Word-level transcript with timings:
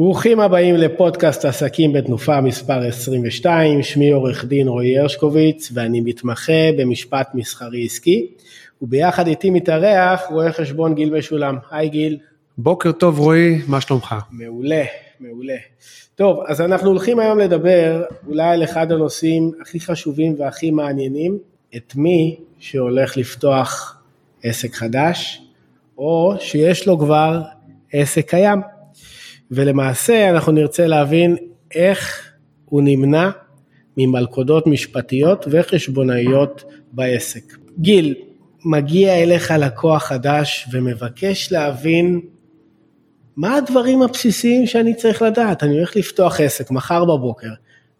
ברוכים 0.00 0.40
הבאים 0.40 0.74
לפודקאסט 0.76 1.44
עסקים 1.44 1.92
בתנופה 1.92 2.40
מספר 2.40 2.86
22, 2.88 3.82
שמי 3.82 4.10
עורך 4.10 4.44
דין 4.44 4.68
רועי 4.68 4.98
הרשקוביץ 4.98 5.70
ואני 5.74 6.00
מתמחה 6.00 6.72
במשפט 6.78 7.28
מסחרי 7.34 7.84
עסקי 7.84 8.26
וביחד 8.82 9.26
איתי 9.26 9.50
מתארח 9.50 10.22
רואה 10.30 10.52
חשבון 10.52 10.94
גיל 10.94 11.18
משולם. 11.18 11.56
היי 11.70 11.88
גיל. 11.88 12.18
בוקר 12.58 12.92
טוב 12.92 13.18
רועי, 13.18 13.58
מה 13.66 13.80
שלומך? 13.80 14.14
מעולה, 14.30 14.84
מעולה. 15.20 15.56
טוב, 16.14 16.40
אז 16.46 16.60
אנחנו 16.60 16.88
הולכים 16.88 17.18
היום 17.18 17.38
לדבר 17.38 18.02
אולי 18.26 18.52
על 18.52 18.64
אחד 18.64 18.92
הנושאים 18.92 19.52
הכי 19.62 19.80
חשובים 19.80 20.34
והכי 20.38 20.70
מעניינים, 20.70 21.38
את 21.76 21.92
מי 21.96 22.36
שהולך 22.58 23.16
לפתוח 23.16 24.02
עסק 24.42 24.74
חדש 24.74 25.42
או 25.98 26.34
שיש 26.38 26.86
לו 26.86 26.98
כבר 26.98 27.40
עסק 27.92 28.30
קיים. 28.30 28.79
ולמעשה 29.50 30.30
אנחנו 30.30 30.52
נרצה 30.52 30.86
להבין 30.86 31.36
איך 31.74 32.30
הוא 32.64 32.82
נמנע 32.82 33.30
ממלכודות 33.96 34.66
משפטיות 34.66 35.46
וחשבונאיות 35.50 36.64
בעסק. 36.92 37.42
גיל, 37.78 38.14
מגיע 38.64 39.22
אליך 39.22 39.50
לקוח 39.50 40.02
חדש 40.02 40.68
ומבקש 40.72 41.52
להבין 41.52 42.20
מה 43.36 43.56
הדברים 43.56 44.02
הבסיסיים 44.02 44.66
שאני 44.66 44.94
צריך 44.94 45.22
לדעת. 45.22 45.62
אני 45.62 45.74
הולך 45.78 45.96
לפתוח 45.96 46.40
עסק 46.40 46.70
מחר 46.70 47.04
בבוקר 47.04 47.50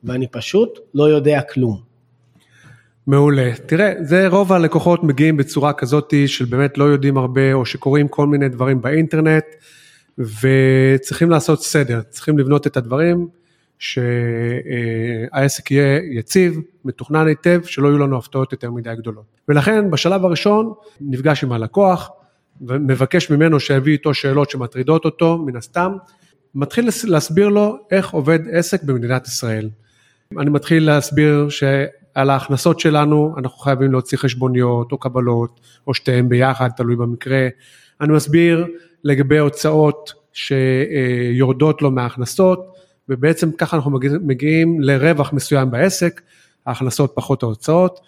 ואני 0.05 0.27
פשוט 0.27 0.79
לא 0.95 1.05
יודע 1.05 1.41
כלום. 1.41 1.81
מעולה. 3.07 3.51
תראה, 3.67 3.93
זה 4.01 4.29
רוב 4.29 4.53
הלקוחות 4.53 5.05
מגיעים 5.05 5.37
בצורה 5.37 5.73
כזאת 5.73 6.15
של 6.27 6.45
באמת 6.45 6.79
לא 6.79 6.85
יודעים 6.85 7.17
הרבה 7.17 7.53
או 7.53 7.67
שקוראים 7.67 8.09
כל 8.09 8.27
מיני 8.27 8.49
דברים 8.49 8.83
באינטרנט. 8.83 9.45
וצריכים 10.21 11.31
לעשות 11.31 11.63
סדר, 11.63 12.01
צריכים 12.11 12.39
לבנות 12.39 12.67
את 12.67 12.77
הדברים, 12.77 13.29
שהעסק 13.81 15.71
יהיה 15.71 16.01
יציב, 16.11 16.59
מתוכנן 16.85 17.27
היטב, 17.27 17.61
שלא 17.65 17.89
יהיו 17.89 17.99
לנו 17.99 18.19
הפתעות 18.19 18.53
יותר 18.53 18.71
מדי 18.71 18.95
גדולות. 18.97 19.25
ולכן 19.49 19.91
בשלב 19.91 20.25
הראשון 20.25 20.73
נפגש 21.01 21.45
עם 21.45 21.53
הלקוח, 21.53 22.11
ומבקש 22.61 23.31
ממנו 23.31 23.61
שיביא 23.61 23.93
איתו 23.93 24.15
שאלות 24.15 24.51
שמטרידות 24.51 25.05
אותו, 25.05 25.39
מן 25.39 25.57
הסתם, 25.57 25.93
מתחיל 26.55 26.89
להסביר 27.05 27.49
לו 27.49 27.77
איך 27.91 28.11
עובד 28.11 28.39
עסק 28.53 28.83
במדינת 28.83 29.27
ישראל. 29.27 29.69
אני 30.39 30.51
מתחיל 30.51 30.87
להסביר 30.87 31.49
שעל 31.49 32.31
ההכנסות 32.31 32.81
שלנו 32.81 33.35
אנחנו 33.39 33.59
חייבים 33.59 33.93
להוציא 33.93 34.19
חשבוניות 34.19 34.93
או 34.93 34.99
קבלות 34.99 35.61
או 35.87 35.95
שתיהן 35.95 36.29
ביחד, 36.29 36.69
תלוי 36.77 36.97
במקרה. 36.97 37.49
אני 38.01 38.13
מסביר 38.13 38.67
לגבי 39.05 39.39
הוצאות 39.39 40.13
שיורדות 40.33 41.83
לו 41.83 41.91
מההכנסות, 41.91 42.67
ובעצם 43.09 43.53
ככה 43.53 43.77
אנחנו 43.77 43.91
מגיעים 44.23 44.81
לרווח 44.81 45.33
מסוים 45.33 45.71
בעסק, 45.71 46.21
ההכנסות 46.67 47.13
פחות 47.15 47.43
ההוצאות, 47.43 48.01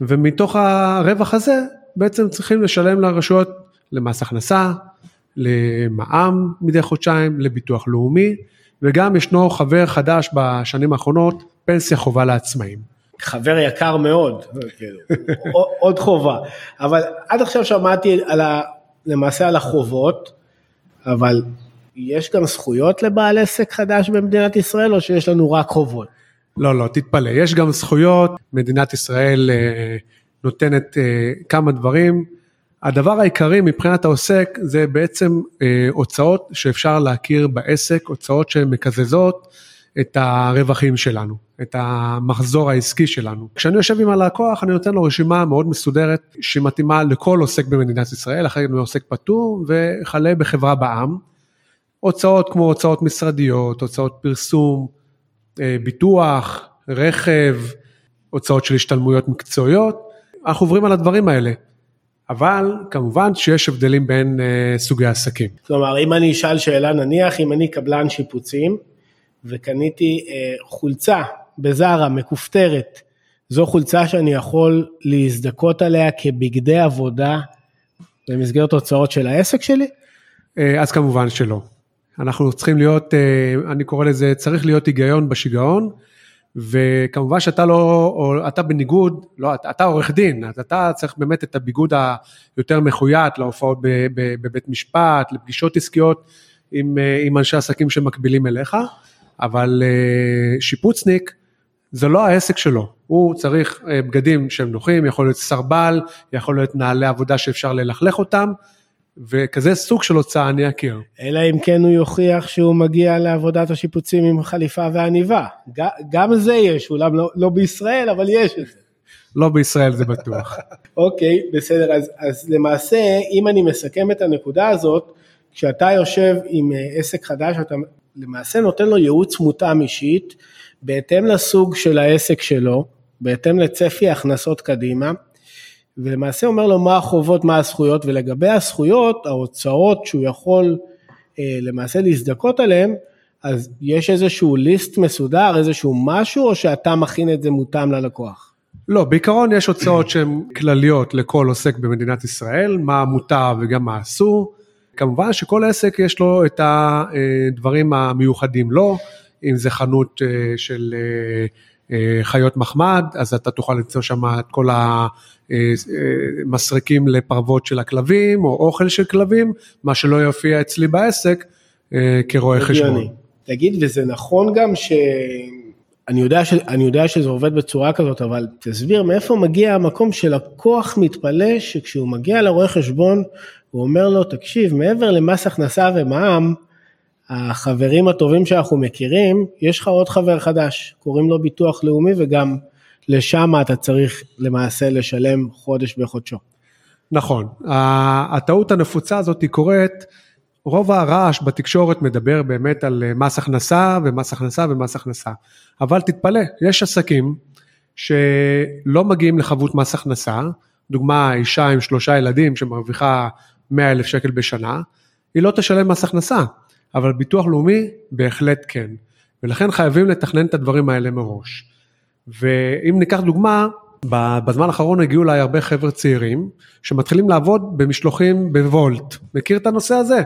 ומתוך 0.00 0.56
הרווח 0.56 1.34
הזה 1.34 1.62
בעצם 1.96 2.28
צריכים 2.28 2.62
לשלם 2.62 3.00
לרשויות 3.00 3.48
למס 3.92 4.22
הכנסה, 4.22 4.72
למע"מ 5.36 6.52
מדי 6.60 6.82
חודשיים, 6.82 7.40
לביטוח 7.40 7.88
לאומי, 7.88 8.36
וגם 8.82 9.16
ישנו 9.16 9.50
חבר 9.50 9.86
חדש 9.86 10.30
בשנים 10.34 10.92
האחרונות, 10.92 11.42
פנסיה 11.64 11.96
חובה 11.96 12.24
לעצמאים. 12.24 12.78
חבר 13.20 13.58
יקר 13.58 13.96
מאוד, 13.96 14.44
כאילו, 14.78 14.98
עוד 15.80 15.98
חובה, 15.98 16.38
אבל 16.80 17.00
עד 17.28 17.42
עכשיו 17.42 17.64
שמעתי 17.64 18.20
על. 18.26 18.40
למעשה 19.06 19.48
על 19.48 19.56
החובות, 19.56 20.32
אבל 21.06 21.42
יש 21.96 22.30
גם 22.34 22.44
זכויות 22.44 23.02
לבעל 23.02 23.38
עסק 23.38 23.72
חדש 23.72 24.10
במדינת 24.10 24.56
ישראל, 24.56 24.94
או 24.94 25.00
שיש 25.00 25.28
לנו 25.28 25.52
רק 25.52 25.68
חובות? 25.68 26.08
לא, 26.56 26.78
לא, 26.78 26.88
תתפלא, 26.88 27.30
יש 27.30 27.54
גם 27.54 27.72
זכויות, 27.72 28.30
מדינת 28.52 28.92
ישראל 28.92 29.50
אה, 29.52 29.96
נותנת 30.44 30.98
אה, 30.98 31.32
כמה 31.48 31.72
דברים. 31.72 32.24
הדבר 32.82 33.20
העיקרי 33.20 33.60
מבחינת 33.60 34.04
העוסק 34.04 34.58
זה 34.62 34.86
בעצם 34.86 35.40
אה, 35.62 35.88
הוצאות 35.92 36.48
שאפשר 36.52 36.98
להכיר 36.98 37.48
בעסק, 37.48 38.08
הוצאות 38.08 38.50
שהן 38.50 38.70
מקזזות 38.70 39.54
את 40.00 40.16
הרווחים 40.20 40.96
שלנו, 40.96 41.36
את 41.62 41.76
המחזור 41.78 42.70
העסקי 42.70 43.06
שלנו. 43.06 43.48
כשאני 43.54 43.76
יושב 43.76 44.00
עם 44.00 44.08
הלקוח 44.08 44.64
אני 44.64 44.72
נותן 44.72 44.94
לו 44.94 45.02
רשימה 45.02 45.44
מאוד 45.44 45.68
מסודרת 45.68 46.36
שמתאימה 46.40 47.02
לכל 47.02 47.38
עוסק 47.40 47.66
במדינת 47.66 48.12
ישראל, 48.12 48.46
אחרי 48.46 48.66
זה 48.72 48.78
עוסק 48.78 49.02
פטור 49.08 49.64
וכלה 49.68 50.34
בחברה 50.34 50.74
בע"מ. 50.74 51.18
הוצאות 52.00 52.48
כמו 52.52 52.64
הוצאות 52.64 53.02
משרדיות, 53.02 53.80
הוצאות 53.80 54.18
פרסום, 54.22 54.86
אה, 55.60 55.76
ביטוח, 55.84 56.68
רכב, 56.88 57.56
הוצאות 58.30 58.64
של 58.64 58.74
השתלמויות 58.74 59.28
מקצועיות, 59.28 60.08
אנחנו 60.46 60.66
עוברים 60.66 60.84
על 60.84 60.92
הדברים 60.92 61.28
האלה. 61.28 61.52
אבל 62.30 62.72
כמובן 62.90 63.34
שיש 63.34 63.68
הבדלים 63.68 64.06
בין 64.06 64.40
uh, 64.40 64.78
סוגי 64.78 65.06
עסקים. 65.06 65.50
כלומר, 65.66 65.98
אם 65.98 66.12
אני 66.12 66.32
אשאל 66.32 66.58
שאלה 66.58 66.92
נניח, 66.92 67.40
אם 67.40 67.52
אני 67.52 67.68
קבלן 67.68 68.08
שיפוצים, 68.08 68.76
וקניתי 69.44 70.24
אה, 70.28 70.54
חולצה 70.62 71.22
בזארה 71.58 72.08
מכופתרת, 72.08 73.00
זו 73.48 73.66
חולצה 73.66 74.08
שאני 74.08 74.32
יכול 74.32 74.88
להזדכות 75.00 75.82
עליה 75.82 76.10
כבגדי 76.10 76.78
עבודה 76.78 77.40
במסגרת 78.28 78.72
הוצאות 78.72 79.10
של 79.10 79.26
העסק 79.26 79.62
שלי? 79.62 79.86
אה, 80.58 80.82
אז 80.82 80.92
כמובן 80.92 81.30
שלא. 81.30 81.60
אנחנו 82.18 82.52
צריכים 82.52 82.78
להיות, 82.78 83.14
אה, 83.14 83.72
אני 83.72 83.84
קורא 83.84 84.04
לזה, 84.04 84.34
צריך 84.34 84.66
להיות 84.66 84.86
היגיון 84.86 85.28
בשיגעון, 85.28 85.90
וכמובן 86.56 87.40
שאתה 87.40 87.66
לא, 87.66 88.12
או 88.16 88.48
אתה 88.48 88.62
בניגוד, 88.62 89.26
לא, 89.38 89.54
אתה 89.54 89.84
עורך 89.84 90.10
דין, 90.10 90.44
אז 90.44 90.58
אתה 90.58 90.90
צריך 90.96 91.14
באמת 91.18 91.44
את 91.44 91.56
הביגוד 91.56 91.92
היותר 92.56 92.80
מחויית 92.80 93.38
להופעות 93.38 93.78
בבית 94.14 94.68
משפט, 94.68 95.32
לפגישות 95.32 95.76
עסקיות 95.76 96.24
עם, 96.72 96.98
אה, 96.98 97.22
עם 97.26 97.38
אנשי 97.38 97.56
עסקים 97.56 97.90
שמקבילים 97.90 98.46
אליך. 98.46 98.76
אבל 99.40 99.82
אה, 99.84 100.60
שיפוצניק 100.60 101.34
זה 101.92 102.08
לא 102.08 102.26
העסק 102.26 102.58
שלו, 102.58 102.92
הוא 103.06 103.34
צריך 103.34 103.82
אה, 103.88 104.02
בגדים 104.02 104.50
שהם 104.50 104.70
נוחים, 104.70 105.06
יכול 105.06 105.26
להיות 105.26 105.36
סרבל, 105.36 106.00
יכול 106.32 106.56
להיות 106.56 106.76
נעלי 106.76 107.06
עבודה 107.06 107.38
שאפשר 107.38 107.72
ללכלך 107.72 108.18
אותם, 108.18 108.52
וכזה 109.28 109.74
סוג 109.74 110.02
של 110.02 110.14
הוצאה 110.14 110.48
אני 110.48 110.68
אכיר. 110.68 111.00
אלא 111.20 111.40
אם 111.50 111.58
כן 111.58 111.82
הוא 111.82 111.90
יוכיח 111.90 112.48
שהוא 112.48 112.74
מגיע 112.74 113.18
לעבודת 113.18 113.70
השיפוצים 113.70 114.24
עם 114.24 114.42
חליפה 114.42 114.88
ועניבה. 114.92 115.46
גם 116.10 116.34
זה 116.34 116.54
יש, 116.54 116.90
אולם 116.90 117.14
לא, 117.14 117.30
לא 117.34 117.48
בישראל, 117.48 118.10
אבל 118.10 118.26
יש 118.28 118.52
את 118.58 118.66
זה. 118.66 118.78
לא 119.36 119.48
בישראל 119.48 119.92
זה 119.92 120.04
בטוח. 120.04 120.58
אוקיי, 120.96 121.38
okay, 121.38 121.56
בסדר, 121.56 121.92
אז, 121.92 122.10
אז 122.18 122.50
למעשה, 122.50 123.18
אם 123.32 123.48
אני 123.48 123.62
מסכם 123.62 124.10
את 124.10 124.22
הנקודה 124.22 124.68
הזאת, 124.68 125.14
כשאתה 125.52 125.92
יושב 125.92 126.36
עם 126.46 126.72
אה, 126.72 126.98
עסק 126.98 127.24
חדש, 127.24 127.56
אתה 127.60 127.74
למעשה 128.16 128.60
נותן 128.60 128.88
לו 128.88 128.98
ייעוץ 128.98 129.40
מותאם 129.40 129.80
אישית, 129.80 130.34
בהתאם 130.82 131.24
לסוג 131.24 131.74
של 131.76 131.98
העסק 131.98 132.42
שלו, 132.42 132.84
בהתאם 133.20 133.58
לצפי 133.58 134.08
הכנסות 134.08 134.60
קדימה, 134.60 135.12
ולמעשה 135.98 136.46
אומר 136.46 136.66
לו 136.66 136.78
מה 136.78 136.96
החובות, 136.96 137.44
מה 137.44 137.56
הזכויות, 137.56 138.06
ולגבי 138.06 138.48
הזכויות, 138.48 139.26
ההוצאות 139.26 140.06
שהוא 140.06 140.24
יכול 140.24 140.78
אה, 141.38 141.58
למעשה 141.62 142.00
להזדכות 142.00 142.60
עליהן, 142.60 142.94
אז 143.42 143.70
יש 143.80 144.10
איזשהו 144.10 144.56
ליסט 144.56 144.98
מסודר, 144.98 145.58
איזשהו 145.58 145.94
משהו, 146.06 146.48
או 146.48 146.54
שאתה 146.54 146.96
מכין 146.96 147.32
את 147.32 147.42
זה 147.42 147.50
מותאם 147.50 147.92
ללקוח? 147.92 148.54
לא, 148.88 149.04
בעיקרון 149.04 149.52
יש 149.52 149.66
הוצאות 149.66 150.10
שהן 150.10 150.42
כלליות 150.56 151.14
לכל 151.14 151.46
עוסק 151.48 151.78
במדינת 151.78 152.24
ישראל, 152.24 152.76
מה 152.76 153.04
מותר 153.04 153.52
וגם 153.60 153.84
מה 153.84 154.00
אסור. 154.00 154.54
כמובן 154.96 155.32
שכל 155.32 155.64
עסק 155.64 155.98
יש 155.98 156.20
לו 156.20 156.44
את 156.46 156.60
הדברים 156.62 157.92
המיוחדים 157.92 158.70
לו, 158.70 158.98
אם 159.44 159.56
זה 159.56 159.70
חנות 159.70 160.20
אה, 160.22 160.28
של 160.56 160.94
אה, 160.96 161.46
אה, 161.96 162.20
חיות 162.22 162.56
מחמד, 162.56 163.04
אז 163.14 163.34
אתה 163.34 163.50
תוכל 163.50 163.74
למצוא 163.74 164.02
שם 164.02 164.24
את 164.38 164.44
כל 164.50 164.68
המסרקים 166.46 167.08
לפרוות 167.08 167.66
של 167.66 167.78
הכלבים, 167.78 168.44
או 168.44 168.66
אוכל 168.66 168.88
של 168.88 169.04
כלבים, 169.04 169.52
מה 169.84 169.94
שלא 169.94 170.16
יופיע 170.16 170.60
אצלי 170.60 170.86
בעסק 170.86 171.44
כרואה 172.28 172.60
חשבון. 172.60 173.08
תגיד, 173.44 173.84
וזה 173.84 174.04
נכון 174.04 174.52
גם 174.54 174.74
אני 176.08 176.20
יודע, 176.20 176.44
ש, 176.44 176.52
אני 176.52 176.84
יודע 176.84 177.08
שזה 177.08 177.28
עובד 177.28 177.54
בצורה 177.54 177.92
כזאת, 177.92 178.22
אבל 178.22 178.46
תסביר 178.60 179.02
מאיפה 179.02 179.36
מגיע 179.36 179.74
המקום 179.74 180.12
שלקוח 180.12 180.98
מתפלא 180.98 181.58
שכשהוא 181.58 182.08
מגיע 182.08 182.42
לרואה 182.42 182.68
חשבון, 182.68 183.22
הוא 183.74 183.82
אומר 183.82 184.08
לו, 184.08 184.24
תקשיב, 184.24 184.74
מעבר 184.74 185.10
למס 185.10 185.46
הכנסה 185.46 185.90
ומע"מ, 185.96 186.54
החברים 187.30 188.08
הטובים 188.08 188.46
שאנחנו 188.46 188.76
מכירים, 188.76 189.46
יש 189.60 189.80
לך 189.80 189.88
עוד 189.88 190.08
חבר 190.08 190.38
חדש, 190.38 190.94
קוראים 190.98 191.30
לו 191.30 191.42
ביטוח 191.42 191.84
לאומי 191.84 192.12
וגם 192.16 192.56
לשם 193.08 193.52
אתה 193.60 193.76
צריך 193.76 194.22
למעשה 194.38 194.90
לשלם 194.90 195.50
חודש 195.50 195.98
בחודשו. 195.98 196.38
נכון, 197.12 197.48
הטעות 198.30 198.70
הנפוצה 198.70 199.18
הזאת 199.18 199.42
היא 199.42 199.50
קורית, 199.50 200.04
רוב 200.64 200.90
הרעש 200.90 201.42
בתקשורת 201.42 202.02
מדבר 202.02 202.42
באמת 202.42 202.84
על 202.84 203.02
מס 203.16 203.38
הכנסה 203.38 203.98
ומס 204.04 204.32
הכנסה 204.32 204.66
ומס 204.70 204.96
הכנסה, 204.96 205.30
אבל 205.80 206.00
תתפלא, 206.00 206.40
יש 206.68 206.82
עסקים 206.82 207.34
שלא 207.96 209.04
מגיעים 209.04 209.38
לחבות 209.38 209.74
מס 209.74 209.94
הכנסה, 209.94 210.40
דוגמה 210.90 211.34
אישה 211.34 211.68
עם 211.68 211.80
שלושה 211.80 212.18
ילדים 212.18 212.56
שמרוויחה 212.56 213.28
100 213.70 213.92
אלף 213.92 214.06
שקל 214.06 214.30
בשנה, 214.30 214.80
היא 215.34 215.42
לא 215.42 215.50
תשלם 215.50 215.88
מס 215.88 216.04
הכנסה, 216.04 216.44
אבל 216.94 217.12
ביטוח 217.12 217.46
לאומי 217.46 217.88
בהחלט 218.12 218.64
כן, 218.68 218.90
ולכן 219.42 219.70
חייבים 219.70 220.08
לתכנן 220.08 220.46
את 220.46 220.54
הדברים 220.54 220.88
האלה 220.88 221.10
מראש. 221.10 221.64
ואם 222.26 222.98
ניקח 222.98 223.20
דוגמה, 223.20 223.68
בזמן 224.44 224.66
האחרון 224.66 225.00
הגיעו 225.00 225.22
אליי 225.22 225.40
הרבה 225.40 225.60
חבר'ה 225.60 225.90
צעירים 225.90 226.48
שמתחילים 226.82 227.28
לעבוד 227.28 227.78
במשלוחים 227.78 228.52
בוולט. 228.52 229.16
מכיר 229.34 229.56
את 229.56 229.66
הנושא 229.66 229.94
הזה? 229.94 230.22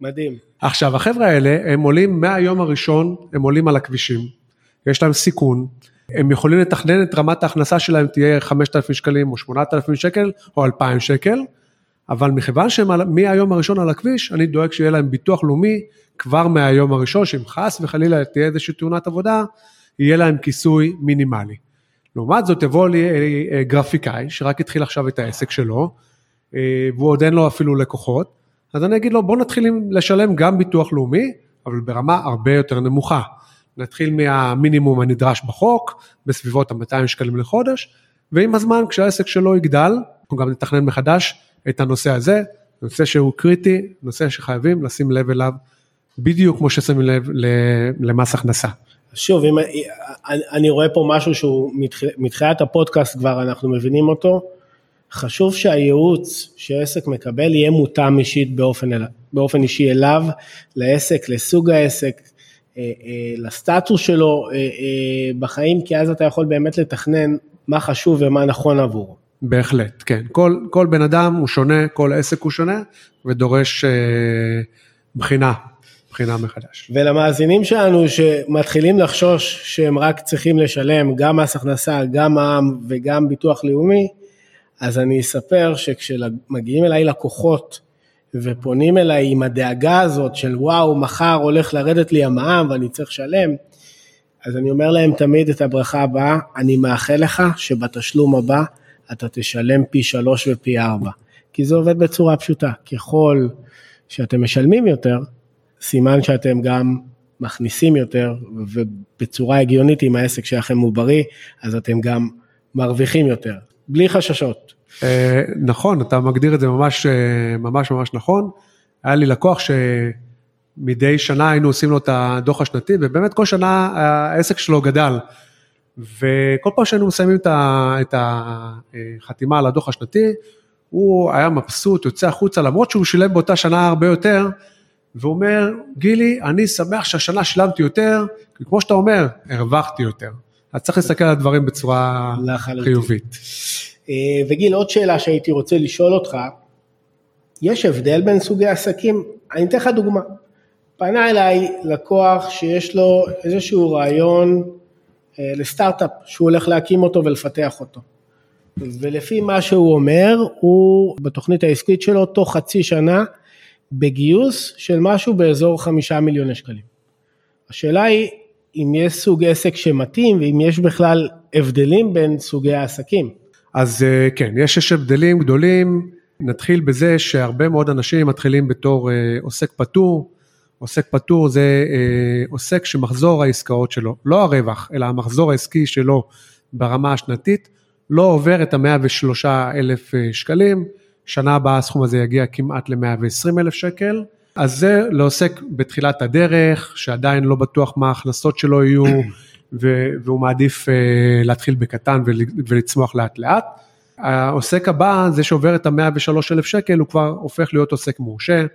מדהים. 0.00 0.36
עכשיו, 0.60 0.96
החבר'ה 0.96 1.26
האלה, 1.26 1.72
הם 1.72 1.80
עולים 1.80 2.20
מהיום 2.20 2.60
הראשון, 2.60 3.16
הם 3.32 3.42
עולים 3.42 3.68
על 3.68 3.76
הכבישים. 3.76 4.20
יש 4.86 5.02
להם 5.02 5.12
סיכון, 5.12 5.66
הם 6.10 6.30
יכולים 6.30 6.58
לתכנן 6.58 7.02
את 7.02 7.14
רמת 7.14 7.42
ההכנסה 7.42 7.78
שלהם 7.78 8.06
תהיה 8.06 8.40
5,000 8.40 8.94
שקלים 8.94 9.32
או 9.32 9.36
8,000 9.36 9.94
שקל 9.94 10.32
או 10.56 10.64
2,000 10.64 11.00
שקל, 11.00 11.38
אבל 12.08 12.30
מכיוון 12.30 12.70
שהם 12.70 13.14
מהיום 13.14 13.52
הראשון 13.52 13.78
על 13.78 13.88
הכביש, 13.88 14.32
אני 14.32 14.46
דואג 14.46 14.72
שיהיה 14.72 14.90
להם 14.90 15.10
ביטוח 15.10 15.44
לאומי 15.44 15.80
כבר 16.18 16.48
מהיום 16.48 16.92
הראשון, 16.92 17.26
שאם 17.26 17.46
חס 17.46 17.80
וחלילה 17.80 18.24
תהיה 18.24 18.46
איזושהי 18.46 18.74
תאונת 18.74 19.06
עבודה, 19.06 19.44
יהיה 19.98 20.16
להם 20.16 20.36
כיסוי 20.38 20.96
מינימלי. 21.00 21.56
לעומת 22.16 22.46
זאת 22.46 22.62
יבוא 22.62 22.88
לי 22.88 23.04
אה, 23.04 23.58
אה, 23.58 23.64
גרפיקאי 23.64 24.30
שרק 24.30 24.60
התחיל 24.60 24.82
עכשיו 24.82 25.08
את 25.08 25.18
העסק 25.18 25.50
שלו, 25.50 25.94
אה, 26.54 26.88
והוא 26.96 27.08
עוד 27.08 27.22
אין 27.22 27.34
לו 27.34 27.46
אפילו 27.46 27.74
לקוחות, 27.74 28.32
אז 28.74 28.84
אני 28.84 28.96
אגיד 28.96 29.12
לו 29.12 29.22
בוא 29.22 29.36
נתחיל 29.36 29.66
לשלם 29.90 30.34
גם 30.34 30.58
ביטוח 30.58 30.92
לאומי, 30.92 31.32
אבל 31.66 31.80
ברמה 31.80 32.14
הרבה 32.24 32.52
יותר 32.52 32.80
נמוכה. 32.80 33.22
נתחיל 33.76 34.14
מהמינימום 34.14 35.00
הנדרש 35.00 35.42
בחוק, 35.46 36.02
בסביבות 36.26 36.70
ה-200 36.70 37.06
שקלים 37.06 37.36
לחודש, 37.36 37.94
ועם 38.32 38.54
הזמן 38.54 38.84
כשהעסק 38.88 39.26
שלו 39.26 39.56
יגדל, 39.56 39.92
אנחנו 40.22 40.36
גם 40.36 40.50
נתכנן 40.50 40.84
מחדש 40.84 41.45
את 41.68 41.80
הנושא 41.80 42.10
הזה, 42.10 42.42
נושא 42.82 43.04
שהוא 43.04 43.32
קריטי, 43.36 43.82
נושא 44.02 44.28
שחייבים 44.28 44.84
לשים 44.84 45.10
לב 45.10 45.30
אליו, 45.30 45.52
בדיוק 46.18 46.58
כמו 46.58 46.70
ששמים 46.70 47.00
לב 47.00 47.28
למס 48.00 48.34
הכנסה. 48.34 48.68
שוב, 49.14 49.44
אם, 49.44 49.54
אני 50.28 50.70
רואה 50.70 50.88
פה 50.88 51.06
משהו 51.08 51.34
שהוא 51.34 51.72
מתחילת 52.18 52.60
הפודקאסט 52.60 53.18
כבר 53.18 53.42
אנחנו 53.42 53.68
מבינים 53.68 54.08
אותו, 54.08 54.42
חשוב 55.12 55.54
שהייעוץ 55.54 56.54
שעסק 56.56 57.06
מקבל 57.06 57.54
יהיה 57.54 57.70
מותאם 57.70 58.18
אישית 58.18 58.56
באופן, 58.56 58.90
באופן 59.32 59.62
אישי 59.62 59.90
אליו, 59.90 60.22
לעסק, 60.76 61.28
לסוג 61.28 61.70
העסק, 61.70 62.22
אה, 62.78 62.82
אה, 62.82 63.34
לסטטוס 63.38 64.00
שלו 64.00 64.48
אה, 64.52 64.58
בחיים, 65.38 65.82
כי 65.82 65.96
אז 65.96 66.10
אתה 66.10 66.24
יכול 66.24 66.44
באמת 66.44 66.78
לתכנן 66.78 67.36
מה 67.68 67.80
חשוב 67.80 68.18
ומה 68.20 68.44
נכון 68.44 68.80
עבורו. 68.80 69.25
בהחלט, 69.42 70.02
כן. 70.06 70.22
כל, 70.32 70.56
כל 70.70 70.86
בן 70.86 71.02
אדם 71.02 71.34
הוא 71.34 71.48
שונה, 71.48 71.88
כל 71.88 72.12
עסק 72.12 72.42
הוא 72.42 72.50
שונה, 72.50 72.82
ודורש 73.26 73.84
אה, 73.84 73.90
בחינה 75.16 75.52
בחינה 76.16 76.36
מחדש. 76.36 76.90
ולמאזינים 76.94 77.64
שלנו 77.64 78.08
שמתחילים 78.08 78.98
לחשוש 78.98 79.60
שהם 79.64 79.98
רק 79.98 80.20
צריכים 80.20 80.58
לשלם 80.58 81.14
גם 81.14 81.36
מס 81.36 81.56
הכנסה, 81.56 82.00
גם 82.12 82.34
מע"מ 82.34 82.78
וגם 82.88 83.28
ביטוח 83.28 83.64
לאומי, 83.64 84.08
אז 84.80 84.98
אני 84.98 85.20
אספר 85.20 85.74
שכשמגיעים 85.74 86.84
אליי 86.84 87.04
לקוחות 87.04 87.80
ופונים 88.34 88.98
אליי 88.98 89.26
עם 89.32 89.42
הדאגה 89.42 90.00
הזאת 90.00 90.36
של 90.36 90.56
וואו, 90.56 90.94
מחר 90.94 91.34
הולך 91.34 91.74
לרדת 91.74 92.12
לי 92.12 92.24
המע"מ 92.24 92.66
ואני 92.70 92.88
צריך 92.88 93.08
לשלם, 93.08 93.50
אז 94.46 94.56
אני 94.56 94.70
אומר 94.70 94.90
להם 94.90 95.12
תמיד 95.16 95.48
את 95.48 95.60
הברכה 95.60 96.02
הבאה, 96.02 96.38
אני 96.56 96.76
מאחל 96.76 97.16
לך 97.16 97.42
שבתשלום 97.56 98.34
הבא 98.34 98.62
אתה 99.12 99.28
תשלם 99.28 99.84
פי 99.90 100.02
שלוש 100.02 100.48
ופי 100.48 100.78
ארבע, 100.78 101.10
כי 101.52 101.64
זה 101.64 101.74
עובד 101.74 101.98
בצורה 101.98 102.36
פשוטה, 102.36 102.72
ככל 102.92 103.48
שאתם 104.08 104.42
משלמים 104.42 104.86
יותר, 104.86 105.18
סימן 105.80 106.22
שאתם 106.22 106.60
גם 106.60 106.98
מכניסים 107.40 107.96
יותר, 107.96 108.34
ובצורה 108.74 109.58
הגיונית 109.58 110.02
אם 110.02 110.16
העסק 110.16 110.44
שלכם 110.44 110.78
הוא 110.78 110.92
בריא, 110.92 111.22
אז 111.62 111.74
אתם 111.74 112.00
גם 112.00 112.28
מרוויחים 112.74 113.26
יותר, 113.26 113.54
בלי 113.88 114.08
חששות. 114.08 114.74
אה, 115.02 115.42
נכון, 115.56 116.00
אתה 116.00 116.20
מגדיר 116.20 116.54
את 116.54 116.60
זה 116.60 116.68
ממש 116.68 117.06
אה, 117.06 117.58
ממש 117.58 117.90
ממש 117.90 118.14
נכון. 118.14 118.50
היה 119.04 119.14
לי 119.14 119.26
לקוח 119.26 119.58
שמדי 120.78 121.18
שנה 121.18 121.50
היינו 121.50 121.68
עושים 121.68 121.90
לו 121.90 121.98
את 121.98 122.08
הדוח 122.12 122.60
השנתי, 122.60 122.92
ובאמת 123.00 123.34
כל 123.34 123.44
שנה 123.44 123.90
העסק 123.94 124.58
שלו 124.58 124.80
גדל. 124.80 125.18
וכל 125.98 126.70
פעם 126.76 126.84
שהיינו 126.84 127.06
מסיימים 127.06 127.38
את 127.46 128.14
החתימה 128.14 129.58
על 129.58 129.66
הדוח 129.66 129.88
השנתי, 129.88 130.32
הוא 130.90 131.32
היה 131.32 131.48
מבסוט, 131.48 132.04
יוצא 132.04 132.28
החוצה, 132.28 132.62
למרות 132.62 132.90
שהוא 132.90 133.04
שילם 133.04 133.34
באותה 133.34 133.56
שנה 133.56 133.88
הרבה 133.88 134.06
יותר, 134.06 134.48
ואומר, 135.14 135.70
גילי, 135.98 136.38
אני 136.42 136.66
שמח 136.66 137.04
שהשנה 137.04 137.44
שילמתי 137.44 137.82
יותר, 137.82 138.24
כי 138.58 138.64
כמו 138.64 138.80
שאתה 138.80 138.94
אומר, 138.94 139.26
הרווחתי 139.50 140.02
יותר. 140.02 140.30
אז 140.72 140.82
צריך 140.82 140.98
להסתכל 140.98 141.24
על 141.24 141.30
הדברים 141.30 141.66
בצורה 141.66 142.34
חיובית. 142.82 143.36
אה, 144.08 144.14
וגיל, 144.48 144.74
עוד 144.74 144.90
שאלה 144.90 145.18
שהייתי 145.18 145.50
רוצה 145.50 145.78
לשאול 145.78 146.14
אותך, 146.14 146.36
יש 147.62 147.84
הבדל 147.84 148.20
בין 148.20 148.40
סוגי 148.40 148.66
עסקים? 148.66 149.24
אני 149.54 149.64
אתן 149.64 149.76
לך 149.76 149.86
דוגמה. 149.96 150.20
פנה 150.96 151.30
אליי 151.30 151.68
לקוח 151.84 152.50
שיש 152.50 152.96
לו 152.96 153.24
איזשהו 153.44 153.92
רעיון 153.92 154.62
אה, 154.62 154.70
לסטארט-אפ 155.38 156.10
שהוא 156.26 156.50
הולך 156.50 156.68
להקים 156.68 157.02
אותו 157.02 157.24
ולפתח 157.24 157.80
אותו. 157.80 158.00
ולפי 158.78 159.40
מה 159.40 159.62
שהוא 159.62 159.94
אומר, 159.94 160.36
הוא 160.60 161.16
בתוכנית 161.20 161.64
העסקית 161.64 162.02
שלו 162.02 162.26
תוך 162.26 162.56
חצי 162.56 162.82
שנה 162.82 163.24
בגיוס 163.92 164.74
של 164.76 165.00
משהו 165.00 165.34
באזור 165.34 165.82
חמישה 165.82 166.20
מיליוני 166.20 166.54
שקלים. 166.54 166.82
השאלה 167.70 168.02
היא 168.02 168.28
אם 168.76 168.92
יש 168.94 169.12
סוג 169.12 169.44
עסק 169.44 169.76
שמתאים 169.76 170.40
ואם 170.40 170.60
יש 170.60 170.78
בכלל 170.78 171.28
הבדלים 171.54 172.14
בין 172.14 172.38
סוגי 172.38 172.74
העסקים. 172.74 173.30
אז 173.74 174.02
אה, 174.02 174.28
כן, 174.36 174.54
יש, 174.58 174.76
יש 174.76 174.92
הבדלים 174.92 175.38
גדולים. 175.38 176.10
נתחיל 176.40 176.80
בזה 176.80 177.18
שהרבה 177.18 177.68
מאוד 177.68 177.90
אנשים 177.90 178.26
מתחילים 178.26 178.68
בתור 178.68 179.10
אה, 179.10 179.16
עוסק 179.42 179.72
פטור. 179.76 180.30
עוסק 180.78 181.06
פטור 181.10 181.48
זה 181.48 181.86
אה, 181.90 182.44
עוסק 182.50 182.84
שמחזור 182.84 183.42
העסקאות 183.42 183.92
שלו, 183.92 184.16
לא 184.24 184.42
הרווח, 184.42 184.90
אלא 184.94 185.06
המחזור 185.06 185.50
העסקי 185.50 185.86
שלו 185.86 186.24
ברמה 186.72 187.12
השנתית, 187.12 187.68
לא 188.10 188.22
עובר 188.22 188.62
את 188.62 188.74
ה-103 188.74 189.46
אלף 189.74 190.12
שקלים. 190.32 190.84
שנה 191.26 191.54
הבאה 191.54 191.78
הסכום 191.78 192.02
הזה 192.02 192.18
יגיע 192.18 192.46
כמעט 192.46 192.88
ל-120 192.88 193.60
אלף 193.60 193.74
שקל. 193.74 194.24
אז 194.56 194.78
זה 194.78 195.02
לעוסק 195.10 195.60
בתחילת 195.70 196.22
הדרך, 196.22 196.92
שעדיין 196.96 197.44
לא 197.44 197.54
בטוח 197.54 197.92
מה 197.96 198.08
ההכנסות 198.08 198.58
שלו 198.58 198.84
יהיו, 198.84 199.04
והוא 199.72 200.40
מעדיף 200.40 200.88
uh, 200.88 200.92
להתחיל 201.46 201.74
בקטן 201.74 202.22
ולצמוח 202.66 203.14
לאט 203.14 203.38
לאט. 203.38 203.64
העוסק 204.18 204.88
הבא, 204.88 205.28
זה 205.32 205.42
שעובר 205.42 205.74
את 205.74 205.86
ה-103 205.86 206.52
אלף 206.52 206.66
שקל, 206.66 206.98
הוא 206.98 207.08
כבר 207.08 207.28
הופך 207.28 207.68
להיות 207.72 207.92
עוסק 207.92 208.20
מורשה. 208.20 208.66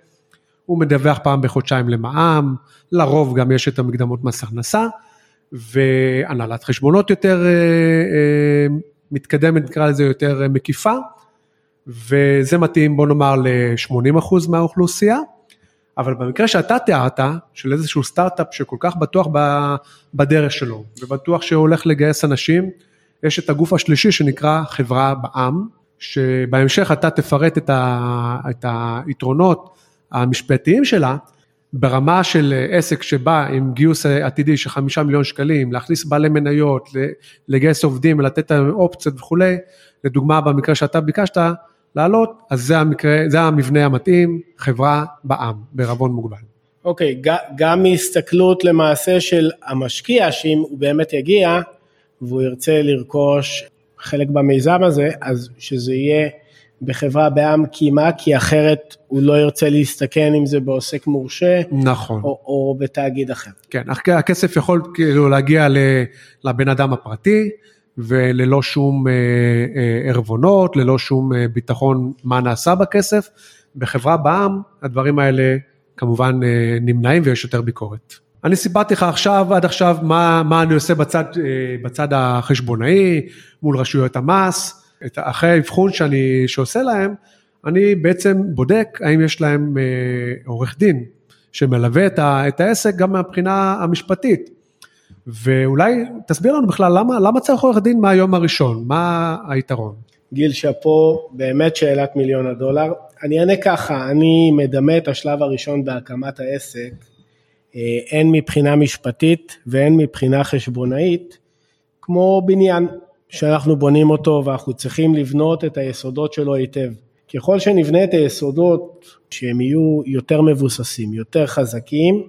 הוא 0.72 0.80
מדווח 0.80 1.20
פעם 1.24 1.42
בחודשיים 1.42 1.90
למע"מ, 1.90 2.56
לרוב 2.92 3.40
גם 3.40 3.52
יש 3.52 3.68
את 3.68 3.80
המקדמות 3.80 4.24
מס 4.24 4.44
הכנסה, 4.44 4.88
והנהלת 5.52 6.64
חשבונות 6.64 7.10
יותר 7.10 7.44
uh, 7.44 8.72
uh, 8.72 8.88
מתקדמת, 9.12 9.64
נקרא 9.64 9.88
לזה 9.88 10.04
יותר 10.04 10.48
מקיפה. 10.50 10.94
וזה 11.88 12.58
מתאים 12.58 12.98
בוא 12.98 13.08
נאמר 13.08 13.36
ל-80% 13.36 14.50
מהאוכלוסייה, 14.50 15.18
אבל 15.98 16.14
במקרה 16.14 16.48
שאתה 16.48 16.80
תיארת, 16.80 17.20
של 17.54 17.74
איזשהו 17.74 18.04
סטארט-אפ 18.04 18.48
שכל 18.52 18.78
כך 18.80 18.96
בטוח 18.96 19.28
בדרך 20.14 20.52
שלו, 20.52 20.84
ובטוח 21.02 21.42
שהוא 21.42 21.62
הולך 21.62 21.88
לגייס 21.88 22.26
אנשים, 22.26 22.70
יש 23.24 23.40
את 23.40 23.50
הגוף 23.50 23.74
השלישי 23.74 24.12
שנקרא 24.12 24.64
חברה 24.68 25.16
בע"מ, 25.16 25.68
שבהמשך 26.00 26.92
אתה 26.92 27.10
תפרט 27.10 27.58
את, 27.58 27.70
ה, 27.70 28.38
את 28.50 28.66
היתרונות 29.06 29.81
המשפטיים 30.12 30.86
שלה, 30.86 31.18
ברמה 31.74 32.24
של 32.24 32.54
אה, 32.54 32.78
עסק 32.78 33.04
שבא 33.04 33.48
עם 33.48 33.74
גיוס 33.74 34.06
אה, 34.06 34.26
עתידי 34.26 34.58
של 34.58 34.70
חמישה 34.70 35.04
מיליון 35.04 35.24
שקלים, 35.24 35.72
להכניס 35.72 36.06
בעלי 36.06 36.30
מניות, 36.30 36.90
לגייס 37.48 37.84
עובדים 37.84 38.20
ולתת 38.20 38.52
להם 38.52 38.70
אופציות 38.70 39.16
וכולי, 39.16 39.58
לדוגמה 40.04 40.42
במקרה 40.42 40.76
שאתה 40.76 41.02
ביקשת 41.02 41.38
לעלות, 41.96 42.42
אז 42.50 42.62
זה 42.62 42.78
המקרה, 42.78 43.24
זה 43.28 43.42
המבנה 43.42 43.86
המתאים, 43.86 44.42
חברה 44.58 45.06
בע"מ, 45.24 45.54
בערבון 45.72 46.12
מוגבל. 46.12 46.38
אוקיי, 46.86 47.22
okay, 47.26 47.30
גם 47.56 47.84
מהסתכלות 47.84 48.64
למעשה 48.64 49.20
של 49.20 49.52
המשקיע, 49.66 50.32
שאם 50.32 50.58
הוא 50.58 50.78
באמת 50.78 51.14
יגיע 51.14 51.62
והוא 52.22 52.42
ירצה 52.42 52.82
לרכוש 52.82 53.64
חלק 53.98 54.28
במיזם 54.28 54.84
הזה, 54.84 55.10
אז 55.22 55.50
שזה 55.58 55.94
יהיה 55.94 56.30
בחברה 56.82 57.30
בעם 57.30 57.66
קימה, 57.66 58.12
כי 58.18 58.38
אחרת 58.38 58.96
הוא 59.08 59.22
לא 59.22 59.34
ירצה 59.34 59.70
להסתכן 59.70 60.34
אם 60.34 60.46
זה 60.46 60.60
בעוסק 60.60 61.08
מורשה, 61.08 61.62
נכון, 61.72 62.22
או, 62.24 62.40
או 62.46 62.78
בתאגיד 62.80 63.32
אחר. 63.32 63.52
כן, 63.70 63.84
הכסף 64.14 64.56
יכול 64.56 64.82
כאילו 64.94 65.30
להגיע 65.30 65.68
לבן 66.44 66.70
אדם 66.70 66.94
הפרטי, 66.94 67.50
וללא 67.98 68.62
שום 68.62 69.08
אה, 69.08 69.14
אה, 69.14 70.10
ערבונות, 70.10 70.76
ללא 70.76 70.98
שום 70.98 71.34
אה, 71.34 71.48
ביטחון 71.48 72.12
מה 72.24 72.42
נעשה 72.42 72.76
בכסף. 72.76 73.30
בחברה 73.76 74.18
בע"מ 74.18 74.62
הדברים 74.82 75.20
האלה 75.20 75.58
כמובן 75.98 76.40
נמנעים 76.82 77.22
ויש 77.26 77.44
יותר 77.44 77.62
ביקורת. 77.62 78.14
אני 78.44 78.56
סיפרתי 78.56 78.94
לך 78.94 79.04
עכשיו, 79.04 79.54
עד 79.54 79.66
עכשיו, 79.66 79.98
מה, 80.02 80.44
מה 80.44 80.62
אני 80.62 80.74
עושה 80.74 80.96
בצד, 80.96 81.24
בצד 81.84 82.08
החשבונאי, 82.14 83.22
מול 83.64 83.78
רשויות 83.78 84.16
המס, 84.16 84.81
את, 85.06 85.18
אחרי 85.22 85.50
האבחון 85.50 85.94
שאני, 85.94 86.48
שעושה 86.48 86.82
להם, 86.82 87.14
אני 87.66 87.96
בעצם 87.96 88.38
בודק 88.46 89.00
האם 89.02 89.22
יש 89.22 89.42
להם 89.42 89.78
עורך 90.46 90.76
דין 90.80 91.04
שמלווה 91.52 92.08
את, 92.08 92.20
ה, 92.20 92.48
את 92.48 92.60
העסק 92.60 92.96
גם 92.96 93.12
מהבחינה 93.12 93.78
המשפטית. 93.82 94.50
ואולי 95.28 96.04
תסביר 96.28 96.54
לנו 96.54 96.68
בכלל 96.68 97.00
למה, 97.00 97.20
למה 97.20 97.40
צריך 97.40 97.62
עורך 97.62 97.78
דין 97.78 98.00
מהיום 98.00 98.34
הראשון, 98.34 98.84
מה 98.88 99.38
היתרון? 99.50 99.96
גיל 100.34 100.52
שאפו, 100.52 101.28
באמת 101.32 101.76
שאלת 101.76 102.16
מיליון 102.16 102.48
הדולר. 102.48 102.94
אני 103.24 103.40
אענה 103.40 103.58
ככה, 103.58 104.12
אני 104.12 104.52
מדמה 104.52 104.98
את 104.98 105.08
השלב 105.08 105.44
הראשון 105.44 105.86
בהקמת 105.86 106.40
העסק, 106.40 106.92
אה, 107.76 107.82
הן 108.12 108.28
מבחינה 108.32 108.76
משפטית 108.76 109.58
והן 109.66 109.98
מבחינה 109.98 110.44
חשבונאית, 110.44 111.38
כמו 112.02 112.42
בניין 112.46 112.88
שאנחנו 113.32 113.76
בונים 113.76 114.10
אותו 114.10 114.44
ואנחנו 114.46 114.74
צריכים 114.74 115.16
לבנות 115.16 115.66
את 115.66 115.78
היסודות 115.78 116.34
שלו 116.34 116.56
היטב. 116.56 116.92
ככל 117.36 117.60
שנבנה 117.60 118.04
את 118.04 118.14
היסודות 118.14 119.06
שהם 119.30 119.62
יהיו 119.62 120.02
יותר 120.06 120.42
מבוססים, 120.42 121.14
יותר 121.14 121.48
חזקים, 121.48 122.28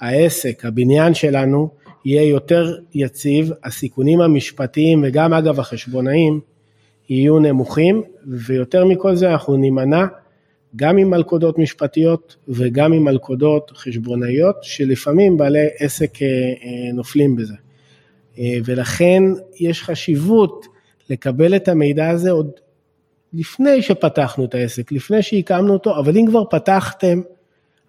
העסק, 0.00 0.64
הבניין 0.64 1.14
שלנו, 1.14 1.68
יהיה 2.04 2.22
יותר 2.22 2.76
יציב, 2.94 3.52
הסיכונים 3.64 4.20
המשפטיים 4.20 5.04
וגם 5.06 5.34
אגב 5.34 5.60
החשבונאים 5.60 6.40
יהיו 7.08 7.38
נמוכים, 7.38 8.02
ויותר 8.26 8.84
מכל 8.84 9.14
זה 9.14 9.30
אנחנו 9.30 9.56
נימנע 9.56 10.04
גם 10.76 10.96
ממלכודות 10.96 11.58
משפטיות 11.58 12.36
וגם 12.48 12.92
ממלכודות 12.92 13.70
חשבונאיות, 13.74 14.56
שלפעמים 14.62 15.36
בעלי 15.36 15.66
עסק 15.78 16.22
אה, 16.22 16.26
אה, 16.26 16.92
נופלים 16.94 17.36
בזה. 17.36 17.54
אה, 18.38 18.58
ולכן 18.64 19.22
יש 19.60 19.82
חשיבות 19.82 20.66
לקבל 21.10 21.56
את 21.56 21.68
המידע 21.68 22.08
הזה 22.08 22.30
עוד 22.30 22.50
לפני 23.32 23.82
שפתחנו 23.82 24.44
את 24.44 24.54
העסק, 24.54 24.92
לפני 24.92 25.22
שהקמנו 25.22 25.72
אותו, 25.72 25.98
אבל 25.98 26.16
אם 26.16 26.24
כבר 26.28 26.44
פתחתם, 26.50 27.20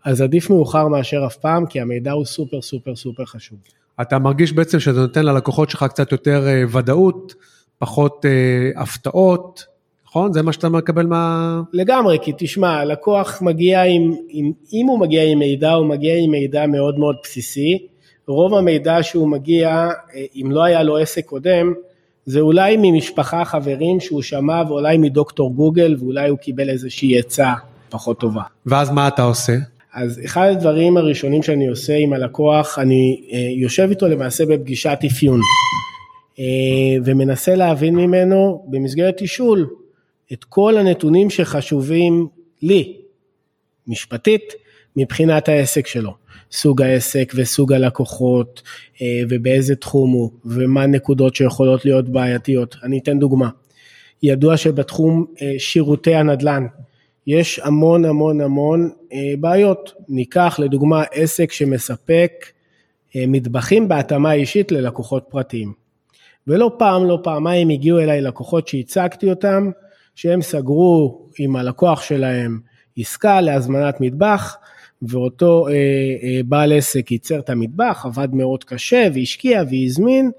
אז 0.05 0.21
עדיף 0.21 0.49
מאוחר 0.49 0.87
מאשר 0.87 1.23
אף 1.25 1.35
פעם, 1.35 1.65
כי 1.65 1.81
המידע 1.81 2.11
הוא 2.11 2.25
סופר 2.25 2.61
סופר 2.61 2.95
סופר 2.95 3.25
חשוב. 3.25 3.59
אתה 4.01 4.19
מרגיש 4.19 4.53
בעצם 4.53 4.79
שזה 4.79 5.01
נותן 5.01 5.25
ללקוחות 5.25 5.69
שלך 5.69 5.83
קצת 5.83 6.11
יותר 6.11 6.47
אה, 6.47 6.63
ודאות, 6.71 7.33
פחות 7.77 8.25
אה, 8.25 8.81
הפתעות, 8.81 9.65
נכון? 10.05 10.33
זה 10.33 10.41
מה 10.41 10.53
שאתה 10.53 10.69
מקבל 10.69 11.05
מה... 11.05 11.61
לגמרי, 11.73 12.17
כי 12.21 12.31
תשמע, 12.37 12.79
הלקוח 12.79 13.41
מגיע 13.41 13.83
עם, 13.83 14.15
עם, 14.29 14.51
אם 14.73 14.85
הוא 14.87 14.99
מגיע 14.99 15.23
עם 15.23 15.39
מידע, 15.39 15.71
הוא 15.71 15.85
מגיע 15.85 16.15
עם 16.17 16.31
מידע 16.31 16.67
מאוד 16.67 16.99
מאוד 16.99 17.15
בסיסי. 17.23 17.87
רוב 18.29 18.55
המידע 18.55 19.03
שהוא 19.03 19.27
מגיע, 19.27 19.69
אה, 19.69 20.25
אם 20.35 20.51
לא 20.51 20.63
היה 20.63 20.83
לו 20.83 20.97
עסק 20.97 21.25
קודם, 21.25 21.73
זה 22.25 22.39
אולי 22.39 22.77
ממשפחה, 22.81 23.45
חברים 23.45 23.99
שהוא 23.99 24.21
שמע, 24.21 24.63
ואולי 24.67 24.97
מדוקטור 24.97 25.53
גוגל, 25.53 25.95
ואולי 25.99 26.29
הוא 26.29 26.37
קיבל 26.37 26.69
איזושהי 26.69 27.19
עצה 27.19 27.53
פחות 27.89 28.19
טובה. 28.19 28.41
ואז 28.65 28.91
מה 28.91 29.07
אתה 29.07 29.23
עושה? 29.23 29.53
אז 29.93 30.21
אחד 30.25 30.47
הדברים 30.51 30.97
הראשונים 30.97 31.43
שאני 31.43 31.67
עושה 31.67 31.95
עם 31.95 32.13
הלקוח, 32.13 32.79
אני 32.79 33.21
אה, 33.31 33.37
יושב 33.61 33.87
איתו 33.89 34.07
למעשה 34.07 34.45
בפגישת 34.45 34.99
אפיון, 35.07 35.39
אה, 36.39 36.45
ומנסה 37.05 37.55
להבין 37.55 37.95
ממנו 37.95 38.65
במסגרת 38.67 39.15
תשאול 39.17 39.67
את 40.33 40.43
כל 40.43 40.77
הנתונים 40.77 41.29
שחשובים 41.29 42.27
לי, 42.61 42.97
משפטית, 43.87 44.53
מבחינת 44.95 45.49
העסק 45.49 45.87
שלו. 45.87 46.13
סוג 46.51 46.81
העסק 46.81 47.33
וסוג 47.35 47.73
הלקוחות 47.73 48.61
אה, 49.01 49.21
ובאיזה 49.29 49.75
תחום 49.75 50.11
הוא 50.11 50.31
ומה 50.45 50.83
הנקודות 50.83 51.35
שיכולות 51.35 51.85
להיות 51.85 52.09
בעייתיות. 52.09 52.75
אני 52.83 52.99
אתן 52.99 53.19
דוגמה. 53.19 53.49
ידוע 54.23 54.57
שבתחום 54.57 55.25
שירותי 55.57 56.15
הנדל"ן 56.15 56.65
יש 57.29 57.59
המון 57.63 58.05
המון 58.05 58.41
המון 58.41 58.89
אה, 59.13 59.33
בעיות. 59.39 59.93
ניקח 60.07 60.59
לדוגמה 60.59 61.03
עסק 61.11 61.51
שמספק 61.51 62.31
אה, 63.15 63.23
מטבחים 63.27 63.87
בהתאמה 63.87 64.33
אישית 64.33 64.71
ללקוחות 64.71 65.25
פרטיים. 65.29 65.73
ולא 66.47 66.71
פעם, 66.79 67.05
לא 67.05 67.19
פעמיים 67.23 67.69
הגיעו 67.69 67.99
אליי 67.99 68.21
לקוחות 68.21 68.67
שהצגתי 68.67 69.29
אותם, 69.29 69.71
שהם 70.15 70.41
סגרו 70.41 71.25
עם 71.39 71.55
הלקוח 71.55 72.01
שלהם 72.01 72.59
עסקה 72.97 73.41
להזמנת 73.41 74.01
מטבח, 74.01 74.57
ואותו 75.01 75.67
אה, 75.67 75.73
אה, 75.73 76.41
בעל 76.45 76.73
עסק 76.73 77.11
ייצר 77.11 77.39
את 77.39 77.49
המטבח, 77.49 78.05
עבד 78.05 78.27
מאוד 78.33 78.63
קשה 78.63 79.07
והשקיע 79.13 79.63
והזמין, 79.71 80.31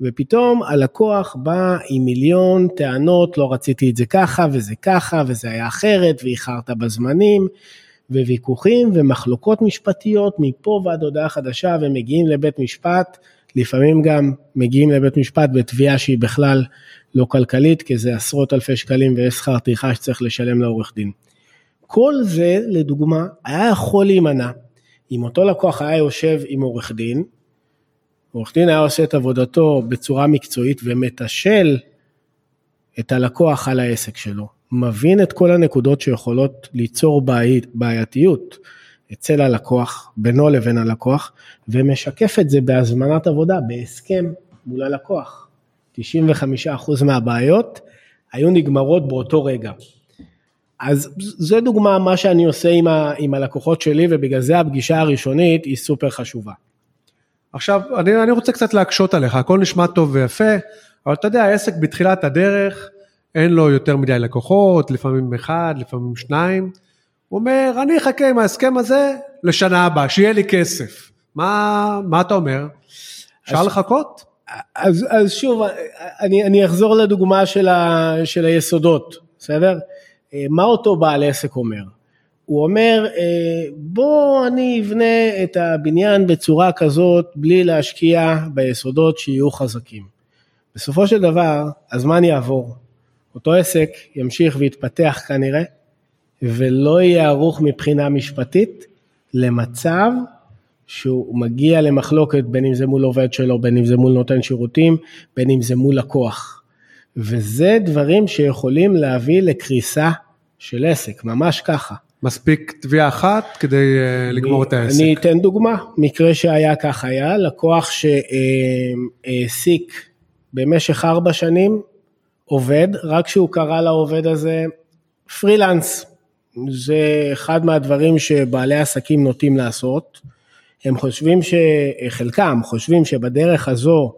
ופתאום 0.00 0.62
הלקוח 0.62 1.36
בא 1.38 1.76
עם 1.90 2.04
מיליון 2.04 2.68
טענות, 2.76 3.38
לא 3.38 3.52
רציתי 3.52 3.90
את 3.90 3.96
זה 3.96 4.06
ככה 4.06 4.46
וזה 4.52 4.74
ככה 4.82 5.22
וזה 5.26 5.50
היה 5.50 5.66
אחרת 5.66 6.20
ואיחרת 6.24 6.70
בזמנים 6.70 7.48
וויכוחים 8.10 8.90
ומחלוקות 8.94 9.62
משפטיות 9.62 10.34
מפה 10.38 10.82
ועד 10.84 11.02
הודעה 11.02 11.28
חדשה 11.28 11.76
ומגיעים 11.80 12.26
לבית 12.26 12.58
משפט, 12.58 13.18
לפעמים 13.56 14.02
גם 14.02 14.32
מגיעים 14.56 14.90
לבית 14.90 15.16
משפט 15.16 15.50
בתביעה 15.54 15.98
שהיא 15.98 16.18
בכלל 16.18 16.64
לא 17.14 17.24
כלכלית 17.28 17.82
כי 17.82 17.98
זה 17.98 18.16
עשרות 18.16 18.52
אלפי 18.52 18.76
שקלים 18.76 19.14
ויש 19.14 19.34
שכר 19.34 19.58
טרחה 19.58 19.94
שצריך 19.94 20.22
לשלם 20.22 20.62
לעורך 20.62 20.92
דין. 20.96 21.10
כל 21.86 22.14
זה 22.22 22.58
לדוגמה 22.68 23.26
היה 23.44 23.68
יכול 23.68 24.06
להימנע 24.06 24.50
אם 25.10 25.22
אותו 25.22 25.44
לקוח 25.44 25.82
היה 25.82 25.96
יושב 25.96 26.40
עם 26.48 26.62
עורך 26.62 26.92
דין 26.92 27.24
עורך 28.32 28.54
דין 28.54 28.68
היה 28.68 28.78
עושה 28.78 29.04
את 29.04 29.14
עבודתו 29.14 29.82
בצורה 29.88 30.26
מקצועית 30.26 30.80
ומתשל 30.84 31.78
את 33.00 33.12
הלקוח 33.12 33.68
על 33.68 33.80
העסק 33.80 34.16
שלו, 34.16 34.48
מבין 34.72 35.22
את 35.22 35.32
כל 35.32 35.50
הנקודות 35.50 36.00
שיכולות 36.00 36.68
ליצור 36.74 37.22
בעיית, 37.22 37.66
בעייתיות 37.74 38.58
אצל 39.12 39.40
הלקוח, 39.40 40.12
בינו 40.16 40.48
לבין 40.48 40.78
הלקוח, 40.78 41.32
ומשקף 41.68 42.38
את 42.40 42.50
זה 42.50 42.60
בהזמנת 42.60 43.26
עבודה, 43.26 43.58
בהסכם 43.68 44.32
מול 44.66 44.82
הלקוח. 44.82 45.48
95% 45.98 46.02
מהבעיות 47.04 47.80
היו 48.32 48.50
נגמרות 48.50 49.08
באותו 49.08 49.44
רגע. 49.44 49.72
אז 50.80 51.08
זו 51.18 51.60
דוגמה 51.60 51.98
מה 51.98 52.16
שאני 52.16 52.44
עושה 52.44 52.68
עם, 52.68 52.86
ה, 52.86 53.12
עם 53.18 53.34
הלקוחות 53.34 53.80
שלי 53.80 54.06
ובגלל 54.10 54.40
זה 54.40 54.58
הפגישה 54.60 55.00
הראשונית 55.00 55.64
היא 55.64 55.76
סופר 55.76 56.10
חשובה. 56.10 56.52
עכשיו, 57.52 57.80
אני, 57.96 58.22
אני 58.22 58.30
רוצה 58.30 58.52
קצת 58.52 58.74
להקשות 58.74 59.14
עליך, 59.14 59.34
הכל 59.34 59.58
נשמע 59.58 59.86
טוב 59.86 60.10
ויפה, 60.12 60.54
אבל 61.06 61.14
אתה 61.14 61.28
יודע, 61.28 61.44
העסק 61.44 61.72
בתחילת 61.80 62.24
הדרך, 62.24 62.88
אין 63.34 63.50
לו 63.50 63.70
יותר 63.70 63.96
מדי 63.96 64.18
לקוחות, 64.18 64.90
לפעמים 64.90 65.34
אחד, 65.34 65.74
לפעמים 65.78 66.16
שניים. 66.16 66.70
הוא 67.28 67.40
אומר, 67.40 67.72
אני 67.82 67.98
אחכה 67.98 68.30
עם 68.30 68.38
ההסכם 68.38 68.78
הזה 68.78 69.14
לשנה 69.42 69.86
הבאה, 69.86 70.08
שיהיה 70.08 70.32
לי 70.32 70.44
כסף. 70.44 71.10
מה, 71.34 72.00
מה 72.04 72.20
אתה 72.20 72.34
אומר? 72.34 72.66
אפשר 73.44 73.56
אז, 73.56 73.66
לחכות? 73.66 74.24
אז, 74.74 75.06
אז 75.10 75.32
שוב, 75.32 75.62
אני, 76.20 76.44
אני 76.44 76.64
אחזור 76.64 76.96
לדוגמה 76.96 77.46
של, 77.46 77.68
ה, 77.68 78.14
של 78.24 78.44
היסודות, 78.44 79.14
בסדר? 79.38 79.78
מה 80.50 80.64
אותו 80.64 80.96
בעל 80.96 81.22
עסק 81.22 81.56
אומר? 81.56 81.82
הוא 82.46 82.62
אומר, 82.62 83.06
אה, 83.16 83.68
בוא 83.76 84.46
אני 84.46 84.80
אבנה 84.80 85.42
את 85.42 85.56
הבניין 85.56 86.26
בצורה 86.26 86.72
כזאת 86.72 87.26
בלי 87.34 87.64
להשקיע 87.64 88.38
ביסודות 88.54 89.18
שיהיו 89.18 89.50
חזקים. 89.50 90.02
בסופו 90.74 91.06
של 91.06 91.20
דבר, 91.20 91.68
הזמן 91.92 92.24
יעבור. 92.24 92.74
אותו 93.34 93.54
עסק 93.54 93.90
ימשיך 94.16 94.56
ויתפתח 94.58 95.22
כנראה, 95.28 95.62
ולא 96.42 97.02
יהיה 97.02 97.28
ערוך 97.28 97.60
מבחינה 97.60 98.08
משפטית 98.08 98.84
למצב 99.34 100.10
שהוא 100.86 101.38
מגיע 101.38 101.80
למחלוקת 101.80 102.44
בין 102.44 102.64
אם 102.64 102.74
זה 102.74 102.86
מול 102.86 103.04
עובד 103.04 103.32
שלו, 103.32 103.58
בין 103.58 103.76
אם 103.76 103.84
זה 103.84 103.96
מול 103.96 104.12
נותן 104.12 104.42
שירותים, 104.42 104.96
בין 105.36 105.50
אם 105.50 105.62
זה 105.62 105.76
מול 105.76 105.96
לקוח. 105.96 106.62
וזה 107.16 107.78
דברים 107.84 108.28
שיכולים 108.28 108.96
להביא 108.96 109.42
לקריסה 109.42 110.10
של 110.58 110.84
עסק, 110.84 111.24
ממש 111.24 111.60
ככה. 111.60 111.94
מספיק 112.22 112.74
תביעה 112.82 113.08
אחת 113.08 113.44
כדי 113.60 113.96
uh, 113.98 114.32
לגמור 114.32 114.62
את 114.62 114.72
העסק. 114.72 115.00
אני 115.00 115.14
אתן 115.14 115.40
דוגמה, 115.40 115.76
מקרה 115.98 116.34
שהיה 116.34 116.76
כך 116.76 117.04
היה, 117.04 117.36
לקוח 117.36 117.90
שהעסיק 119.24 119.92
במשך 120.54 121.04
ארבע 121.04 121.32
שנים 121.32 121.82
עובד, 122.44 122.88
רק 123.04 123.28
שהוא 123.28 123.48
קרא 123.52 123.80
לעובד 123.80 124.26
הזה 124.26 124.64
פרילנס. 125.40 126.06
זה 126.70 127.30
אחד 127.32 127.64
מהדברים 127.64 128.18
שבעלי 128.18 128.74
עסקים 128.74 129.24
נוטים 129.24 129.56
לעשות. 129.56 130.20
הם 130.84 130.98
חושבים 130.98 131.40
שחלקם 131.42 132.60
חושבים 132.64 133.04
שבדרך 133.04 133.68
הזו 133.68 134.12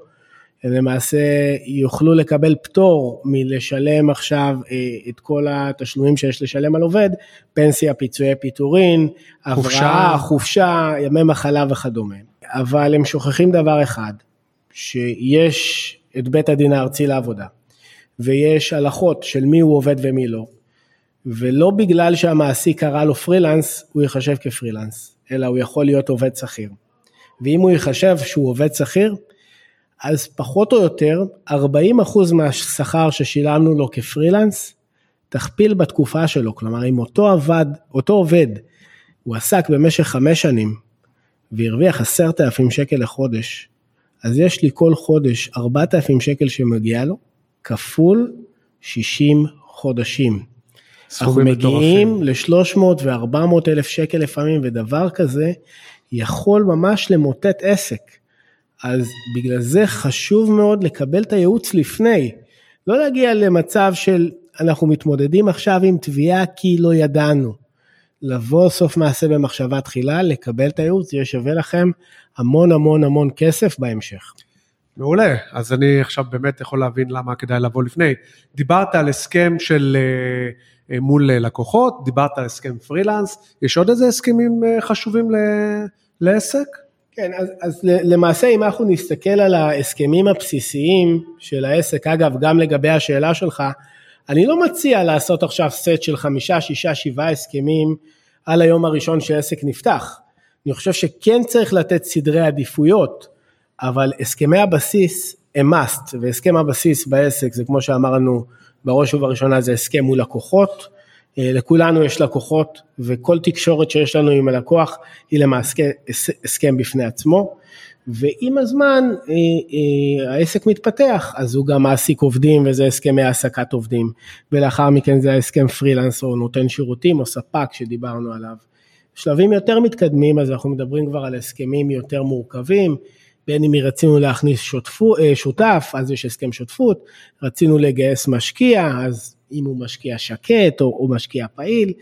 למעשה 0.65 1.19
יוכלו 1.67 2.15
לקבל 2.15 2.55
פטור 2.63 3.23
מלשלם 3.25 4.11
עכשיו 4.11 4.57
אה, 4.71 4.77
את 5.09 5.21
כל 5.21 5.47
התשלומים 5.51 6.17
שיש 6.17 6.43
לשלם 6.43 6.75
על 6.75 6.83
עובד, 6.83 7.11
פנסיה, 7.55 7.95
פיצויי 7.95 8.35
פיטורין, 8.35 9.09
הבראה, 9.45 10.19
חופשה, 10.19 10.93
ימי 11.01 11.23
מחלה 11.23 11.65
וכדומה. 11.71 12.17
אבל 12.47 12.95
הם 12.95 13.05
שוכחים 13.05 13.51
דבר 13.51 13.83
אחד, 13.83 14.13
שיש 14.73 15.97
את 16.19 16.29
בית 16.29 16.49
הדין 16.49 16.73
הארצי 16.73 17.07
לעבודה, 17.07 17.47
ויש 18.19 18.73
הלכות 18.73 19.23
של 19.23 19.45
מי 19.45 19.61
הוא 19.61 19.77
עובד 19.77 19.97
ומי 20.03 20.27
לא, 20.27 20.47
ולא 21.27 21.71
בגלל 21.71 22.15
שהמעסיק 22.15 22.81
קרא 22.81 23.05
לו 23.05 23.15
פרילנס, 23.15 23.85
הוא 23.93 24.03
ייחשב 24.03 24.37
כפרילנס, 24.41 25.17
אלא 25.33 25.47
הוא 25.47 25.59
יכול 25.59 25.85
להיות 25.85 26.09
עובד 26.09 26.37
שכיר. 26.37 26.71
ואם 27.41 27.61
הוא 27.61 27.71
ייחשב 27.71 28.17
שהוא 28.19 28.49
עובד 28.51 28.75
שכיר, 28.75 29.15
אז 30.05 30.27
פחות 30.27 30.73
או 30.73 30.83
יותר 30.83 31.25
40% 31.51 31.55
מהשכר 32.33 33.11
ששילמנו 33.11 33.75
לו 33.75 33.91
כפרילנס, 33.91 34.75
תכפיל 35.29 35.75
בתקופה 35.75 36.29
שלו, 36.29 36.55
כלומר 36.55 36.89
אם 36.89 36.99
אותו 36.99 37.29
עבד, 37.29 37.67
אותו 37.95 38.13
עובד, 38.13 38.47
הוא 39.23 39.37
עסק 39.37 39.71
במשך 39.71 40.05
חמש 40.05 40.43
שנים 40.43 40.75
והרוויח 41.53 42.01
עשרת 42.01 42.41
אלפים 42.41 42.71
שקל 42.71 42.97
לחודש, 42.97 43.69
אז 44.25 44.39
יש 44.39 44.63
לי 44.63 44.71
כל 44.75 44.95
חודש 44.95 45.51
ארבעת 45.57 45.95
אלפים 45.95 46.21
שקל 46.21 46.49
שמגיע 46.49 47.05
לו, 47.05 47.19
כפול 47.65 48.33
60 48.81 49.47
חודשים. 49.67 50.43
אנחנו 51.21 51.45
מגיעים 51.45 52.23
ל-300 52.23 52.79
ו-400 52.79 53.69
אלף 53.69 53.87
שקל 53.87 54.19
לפעמים, 54.19 54.61
ודבר 54.65 55.11
כזה 55.11 55.53
יכול 56.13 56.63
ממש 56.63 57.11
למוטט 57.11 57.57
עסק. 57.63 58.18
אז 58.85 59.11
בגלל 59.37 59.61
זה 59.61 59.87
חשוב 59.87 60.51
מאוד 60.53 60.85
לקבל 60.85 61.23
את 61.23 61.33
הייעוץ 61.33 61.75
לפני. 61.75 62.33
לא 62.87 62.99
להגיע 62.99 63.35
למצב 63.35 63.93
של 63.95 64.31
אנחנו 64.61 64.87
מתמודדים 64.87 65.49
עכשיו 65.49 65.81
עם 65.85 65.97
תביעה 65.99 66.47
כי 66.47 66.77
לא 66.79 66.95
ידענו. 66.95 67.55
לבוא 68.23 68.69
סוף 68.69 68.97
מעשה 68.97 69.29
במחשבה 69.29 69.81
תחילה, 69.81 70.23
לקבל 70.23 70.69
את 70.69 70.79
הייעוץ, 70.79 71.11
זה 71.11 71.25
שווה 71.25 71.55
לכם 71.55 71.91
המון 72.39 72.73
המון 72.73 73.05
המון 73.05 73.29
כסף 73.37 73.79
בהמשך. 73.79 74.33
מעולה, 74.97 75.37
אז 75.53 75.73
אני 75.73 76.01
עכשיו 76.01 76.25
באמת 76.31 76.61
יכול 76.61 76.81
להבין 76.81 77.11
למה 77.11 77.35
כדאי 77.35 77.61
לבוא 77.61 77.83
לפני. 77.83 78.15
דיברת 78.55 78.95
על 78.95 79.09
הסכם 79.09 79.57
של 79.59 79.97
אה, 80.01 80.95
אה, 80.95 81.01
מול 81.01 81.33
לקוחות, 81.33 82.05
דיברת 82.05 82.31
על 82.37 82.45
הסכם 82.45 82.79
פרילנס, 82.79 83.57
יש 83.63 83.77
עוד 83.77 83.91
איזה 83.91 84.07
הסכמים 84.07 84.61
אה, 84.65 84.81
חשובים 84.81 85.29
לעסק? 86.21 86.88
כן, 87.21 87.31
אז, 87.35 87.49
אז 87.63 87.81
למעשה 87.85 88.49
אם 88.49 88.63
אנחנו 88.63 88.85
נסתכל 88.85 89.41
על 89.41 89.55
ההסכמים 89.55 90.29
הבסיסיים 90.29 91.25
של 91.39 91.65
העסק, 91.65 92.07
אגב, 92.07 92.33
גם 92.41 92.59
לגבי 92.59 92.89
השאלה 92.89 93.35
שלך, 93.35 93.63
אני 94.29 94.47
לא 94.47 94.61
מציע 94.61 95.05
לעשות 95.05 95.43
עכשיו 95.43 95.71
סט 95.71 96.03
של 96.03 96.17
חמישה, 96.17 96.61
שישה, 96.61 96.95
שבעה 96.95 97.31
הסכמים 97.31 97.97
על 98.47 98.63
היום 98.63 98.85
הראשון 98.85 99.21
שעסק 99.21 99.59
נפתח. 99.63 100.21
אני 100.67 100.75
חושב 100.75 100.93
שכן 100.93 101.43
צריך 101.47 101.73
לתת 101.73 102.05
סדרי 102.05 102.41
עדיפויות, 102.41 103.29
אבל 103.83 104.13
הסכמי 104.21 104.59
הבסיס 104.59 105.37
הם 105.55 105.75
must, 105.75 106.17
והסכם 106.21 106.57
הבסיס 106.57 107.07
בעסק 107.07 107.55
זה 107.55 107.65
כמו 107.65 107.81
שאמרנו, 107.81 108.45
בראש 108.85 109.15
ובראשונה 109.15 109.61
זה 109.61 109.73
הסכם 109.73 110.05
מול 110.05 110.21
לקוחות, 110.21 110.98
לכולנו 111.39 112.05
יש 112.05 112.21
לקוחות 112.21 112.79
וכל 112.99 113.39
תקשורת 113.39 113.91
שיש 113.91 114.17
לנו 114.17 114.31
עם 114.31 114.49
הלקוח 114.49 114.99
היא 115.31 115.41
למעשה 115.41 115.91
הסכם 116.45 116.77
בפני 116.77 117.05
עצמו. 117.05 117.55
ועם 118.07 118.59
הזמן 118.59 119.05
אה, 119.29 119.35
אה, 119.35 120.35
העסק 120.35 120.67
מתפתח 120.67 121.35
אז 121.37 121.55
הוא 121.55 121.67
גם 121.67 121.83
מעסיק 121.83 122.23
עובדים 122.23 122.67
וזה 122.67 122.87
הסכמי 122.87 123.23
העסקת 123.23 123.73
עובדים. 123.73 124.13
ולאחר 124.53 124.91
מכן 124.91 125.21
זה 125.21 125.33
ההסכם 125.33 125.69
פרילנס 125.69 126.23
או 126.23 126.37
נותן 126.37 126.69
שירותים 126.69 127.21
או 127.21 127.27
ספק 127.27 127.73
שדיברנו 127.73 128.33
עליו. 128.33 128.55
שלבים 129.15 129.53
יותר 129.53 129.81
מתקדמים 129.81 130.39
אז 130.39 130.51
אנחנו 130.51 130.71
מדברים 130.71 131.07
כבר 131.07 131.25
על 131.25 131.35
הסכמים 131.35 131.91
יותר 131.91 132.23
מורכבים 132.23 132.97
בין 133.47 133.65
אם 133.65 133.73
רצינו 133.83 134.19
להכניס 134.19 134.61
שותפו, 134.61 135.15
שותף 135.35 135.93
אז 135.95 136.11
יש 136.11 136.25
הסכם 136.25 136.53
שותפות, 136.53 137.05
רצינו 137.43 137.79
לגייס 137.79 138.29
משקיע 138.29 138.93
אז 139.07 139.38
אם 139.53 139.65
הוא 139.65 139.77
משקיע 139.81 140.19
שקט 140.19 140.81
או, 140.81 140.87
או 140.87 141.09
משקיע 141.09 141.47
פעיל, 141.55 141.93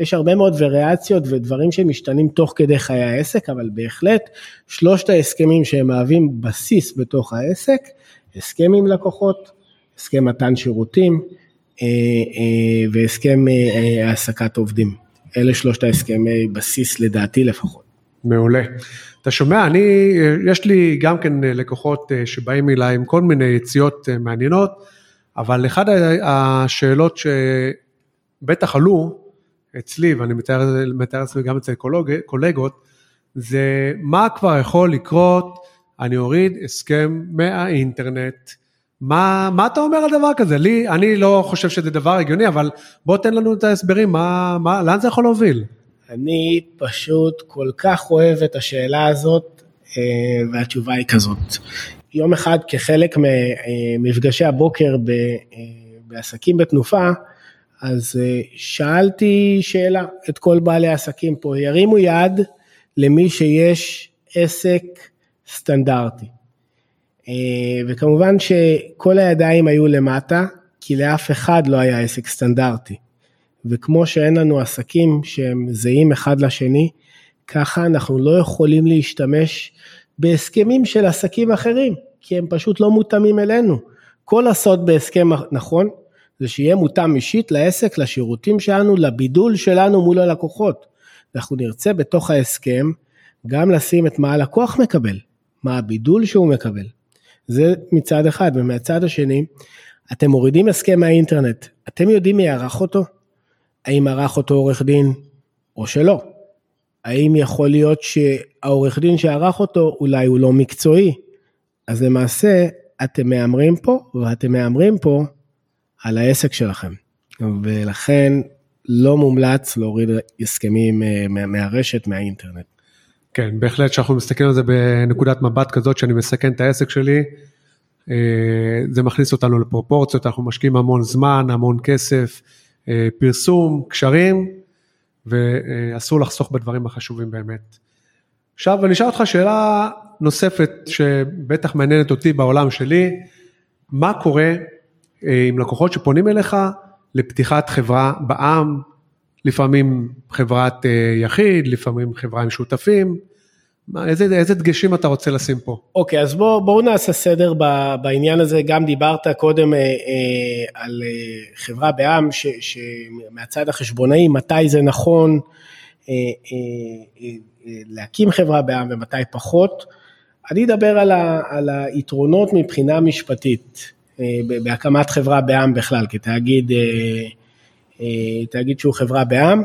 יש 0.00 0.14
הרבה 0.14 0.34
מאוד 0.34 0.54
וריאציות 0.58 1.22
ודברים 1.26 1.72
שמשתנים 1.72 2.28
תוך 2.28 2.52
כדי 2.56 2.78
חיי 2.78 3.02
העסק, 3.02 3.48
אבל 3.48 3.70
בהחלט 3.74 4.30
שלושת 4.68 5.08
ההסכמים 5.08 5.64
שהם 5.64 5.86
מהווים 5.86 6.40
בסיס 6.40 6.98
בתוך 6.98 7.32
העסק, 7.32 7.80
הסכם 8.36 8.74
עם 8.74 8.86
לקוחות, 8.86 9.50
הסכם 9.98 10.24
מתן 10.24 10.56
שירותים 10.56 11.22
אה, 11.82 11.86
אה, 11.86 12.88
והסכם 12.92 13.48
אה, 13.48 14.08
העסקת 14.08 14.56
עובדים. 14.56 14.94
אלה 15.36 15.54
שלושת 15.54 15.84
ההסכמי 15.84 16.48
בסיס 16.48 17.00
לדעתי 17.00 17.44
לפחות. 17.44 17.82
מעולה. 18.24 18.62
אתה 19.22 19.30
שומע, 19.30 19.66
אני, 19.66 20.12
יש 20.46 20.64
לי 20.64 20.96
גם 21.00 21.18
כן 21.18 21.32
לקוחות 21.40 22.12
שבאים 22.24 22.70
אליי 22.70 22.94
עם 22.94 23.04
כל 23.04 23.22
מיני 23.22 23.44
יציאות 23.44 24.08
מעניינות. 24.20 24.70
אבל 25.36 25.66
אחת 25.66 25.86
השאלות 26.22 27.18
שבטח 28.42 28.76
עלו 28.76 29.18
אצלי, 29.78 30.14
ואני 30.14 30.34
מתאר 30.94 31.20
לעצמי 31.20 31.42
גם 31.42 31.56
אצל 31.56 31.74
קולגות, 32.26 32.80
זה 33.34 33.92
מה 34.00 34.28
כבר 34.36 34.58
יכול 34.58 34.92
לקרות, 34.92 35.58
אני 36.00 36.16
אוריד 36.16 36.52
הסכם 36.64 37.22
מהאינטרנט. 37.30 38.50
מה, 39.00 39.50
מה 39.52 39.66
אתה 39.66 39.80
אומר 39.80 39.98
על 39.98 40.10
דבר 40.18 40.30
כזה? 40.36 40.58
לי, 40.58 40.88
אני 40.88 41.16
לא 41.16 41.44
חושב 41.46 41.68
שזה 41.68 41.90
דבר 41.90 42.10
הגיוני, 42.10 42.48
אבל 42.48 42.70
בוא 43.06 43.16
תן 43.16 43.34
לנו 43.34 43.54
את 43.54 43.64
ההסברים, 43.64 44.12
מה, 44.12 44.58
מה, 44.58 44.82
לאן 44.82 45.00
זה 45.00 45.08
יכול 45.08 45.24
להוביל? 45.24 45.64
אני 46.10 46.60
פשוט 46.76 47.42
כל 47.46 47.70
כך 47.78 48.10
אוהב 48.10 48.42
את 48.42 48.56
השאלה 48.56 49.06
הזאת, 49.06 49.62
אה, 49.96 50.02
והתשובה 50.52 50.94
היא 50.94 51.04
כזאת. 51.08 51.38
יום 52.14 52.32
אחד 52.32 52.58
כחלק 52.68 53.16
ממפגשי 53.98 54.44
הבוקר 54.44 54.96
בעסקים 56.06 56.56
בתנופה, 56.56 57.10
אז 57.82 58.20
אה, 58.22 58.40
שאלתי 58.56 59.58
שאלה 59.62 60.04
את 60.28 60.38
כל 60.38 60.60
בעלי 60.60 60.88
העסקים 60.88 61.36
פה, 61.36 61.58
ירימו 61.58 61.98
יד 61.98 62.40
למי 62.96 63.30
שיש 63.30 64.10
עסק 64.34 64.82
סטנדרטי. 65.48 66.26
אה, 67.28 67.34
וכמובן 67.88 68.38
שכל 68.38 69.18
הידיים 69.18 69.66
היו 69.66 69.86
למטה, 69.86 70.46
כי 70.80 70.96
לאף 70.96 71.30
אחד 71.30 71.66
לא 71.66 71.76
היה 71.76 72.00
עסק 72.00 72.26
סטנדרטי. 72.26 72.96
וכמו 73.64 74.06
שאין 74.06 74.36
לנו 74.36 74.60
עסקים 74.60 75.20
שהם 75.24 75.66
זהים 75.70 76.12
אחד 76.12 76.40
לשני, 76.40 76.90
ככה 77.46 77.86
אנחנו 77.86 78.18
לא 78.18 78.38
יכולים 78.38 78.86
להשתמש 78.86 79.72
בהסכמים 80.20 80.84
של 80.84 81.06
עסקים 81.06 81.52
אחרים, 81.52 81.94
כי 82.20 82.38
הם 82.38 82.46
פשוט 82.50 82.80
לא 82.80 82.90
מותאמים 82.90 83.38
אלינו. 83.38 83.80
כל 84.24 84.46
הסוד 84.46 84.86
בהסכם 84.86 85.28
נכון, 85.52 85.88
זה 86.40 86.48
שיהיה 86.48 86.74
מותאם 86.74 87.16
אישית 87.16 87.50
לעסק, 87.50 87.98
לשירותים 87.98 88.60
שלנו, 88.60 88.96
לבידול 88.96 89.56
שלנו 89.56 90.02
מול 90.02 90.18
הלקוחות. 90.18 90.86
אנחנו 91.36 91.56
נרצה 91.56 91.92
בתוך 91.92 92.30
ההסכם 92.30 92.90
גם 93.46 93.70
לשים 93.70 94.06
את 94.06 94.18
מה 94.18 94.32
הלקוח 94.32 94.78
מקבל, 94.78 95.18
מה 95.62 95.78
הבידול 95.78 96.24
שהוא 96.24 96.48
מקבל. 96.48 96.86
זה 97.46 97.74
מצד 97.92 98.26
אחד, 98.26 98.52
ומהצד 98.54 99.04
השני, 99.04 99.44
אתם 100.12 100.30
מורידים 100.30 100.68
הסכם 100.68 101.00
מהאינטרנט, 101.00 101.66
אתם 101.88 102.10
יודעים 102.10 102.36
מי 102.36 102.48
ערך 102.48 102.80
אותו? 102.80 103.04
האם 103.84 104.08
ערך 104.08 104.36
אותו 104.36 104.54
עורך 104.54 104.82
דין 104.82 105.12
או 105.76 105.86
שלא? 105.86 106.22
האם 107.04 107.36
יכול 107.36 107.70
להיות 107.70 108.02
שהעורך 108.02 108.98
דין 108.98 109.18
שערך 109.18 109.60
אותו 109.60 109.96
אולי 110.00 110.26
הוא 110.26 110.40
לא 110.40 110.52
מקצועי? 110.52 111.14
אז 111.88 112.02
למעשה 112.02 112.68
אתם 113.04 113.28
מהמרים 113.28 113.76
פה 113.76 113.98
ואתם 114.14 114.52
מהמרים 114.52 114.98
פה 114.98 115.24
על 116.04 116.18
העסק 116.18 116.52
שלכם. 116.52 116.92
ולכן 117.62 118.32
לא 118.88 119.16
מומלץ 119.16 119.76
להוריד 119.76 120.08
הסכמים 120.40 121.02
אה, 121.02 121.46
מהרשת, 121.46 122.06
מהאינטרנט. 122.06 122.66
כן, 123.34 123.60
בהחלט 123.60 123.90
כשאנחנו 123.90 124.14
מסתכלים 124.14 124.48
על 124.48 124.54
זה 124.54 124.62
בנקודת 124.62 125.42
מבט 125.42 125.70
כזאת 125.70 125.98
שאני 125.98 126.12
מסכן 126.12 126.52
את 126.52 126.60
העסק 126.60 126.90
שלי, 126.90 127.22
אה, 128.10 128.16
זה 128.90 129.02
מכניס 129.02 129.32
אותנו 129.32 129.58
לפרופורציות, 129.58 130.26
אנחנו 130.26 130.42
משקיעים 130.42 130.76
המון 130.76 131.02
זמן, 131.02 131.46
המון 131.50 131.76
כסף, 131.82 132.42
אה, 132.88 133.08
פרסום, 133.18 133.84
קשרים, 133.88 134.48
ואסור 135.26 136.20
לחסוך 136.20 136.52
בדברים 136.52 136.86
החשובים 136.86 137.30
באמת. 137.30 137.76
עכשיו 138.54 138.84
אני 138.84 138.92
אשאל 138.92 139.06
אותך 139.06 139.22
שאלה 139.24 139.90
נוספת 140.20 140.70
שבטח 140.86 141.74
מעניינת 141.74 142.10
אותי 142.10 142.32
בעולם 142.32 142.70
שלי, 142.70 143.20
מה 143.92 144.12
קורה 144.22 144.54
עם 145.22 145.58
לקוחות 145.58 145.92
שפונים 145.92 146.28
אליך 146.28 146.56
לפתיחת 147.14 147.68
חברה 147.68 148.12
בעם, 148.20 148.80
לפעמים 149.44 150.08
חברת 150.30 150.86
אה, 150.86 151.14
יחיד, 151.22 151.68
לפעמים 151.68 152.14
חברה 152.14 152.42
עם 152.42 152.50
שותפים. 152.50 153.16
איזה, 154.06 154.24
איזה 154.24 154.54
דגשים 154.54 154.94
אתה 154.94 155.08
רוצה 155.08 155.30
לשים 155.30 155.60
פה? 155.60 155.76
אוקיי, 155.94 156.18
okay, 156.18 156.22
אז 156.22 156.34
בואו 156.34 156.64
בוא 156.64 156.82
נעשה 156.82 157.12
סדר 157.12 157.54
ב, 157.58 157.94
בעניין 158.02 158.40
הזה. 158.40 158.62
גם 158.62 158.84
דיברת 158.84 159.20
קודם 159.36 159.74
אה, 159.74 159.78
אה, 159.78 159.94
על 160.74 161.02
אה, 161.06 161.08
חברה 161.56 161.92
בעם, 161.92 162.28
שמהצד 162.60 163.68
החשבונאי, 163.68 164.28
מתי 164.28 164.68
זה 164.68 164.82
נכון 164.82 165.40
אה, 166.08 166.14
אה, 166.14 166.56
אה, 167.22 167.28
להקים 167.90 168.30
חברה 168.30 168.62
בעם 168.62 168.88
ומתי 168.90 169.16
פחות. 169.30 169.84
אני 170.50 170.64
אדבר 170.64 170.98
על, 170.98 171.10
ה, 171.10 171.40
על 171.50 171.68
היתרונות 171.68 172.52
מבחינה 172.52 173.00
משפטית. 173.00 173.92
אה, 174.20 174.40
בהקמת 174.64 175.10
חברה 175.10 175.40
בעם 175.40 175.74
בכלל, 175.74 176.06
כתאגיד 176.10 176.72
אה, 176.72 177.22
אה, 178.00 178.62
שהוא 178.78 178.94
חברה 178.94 179.24
בעם. 179.24 179.62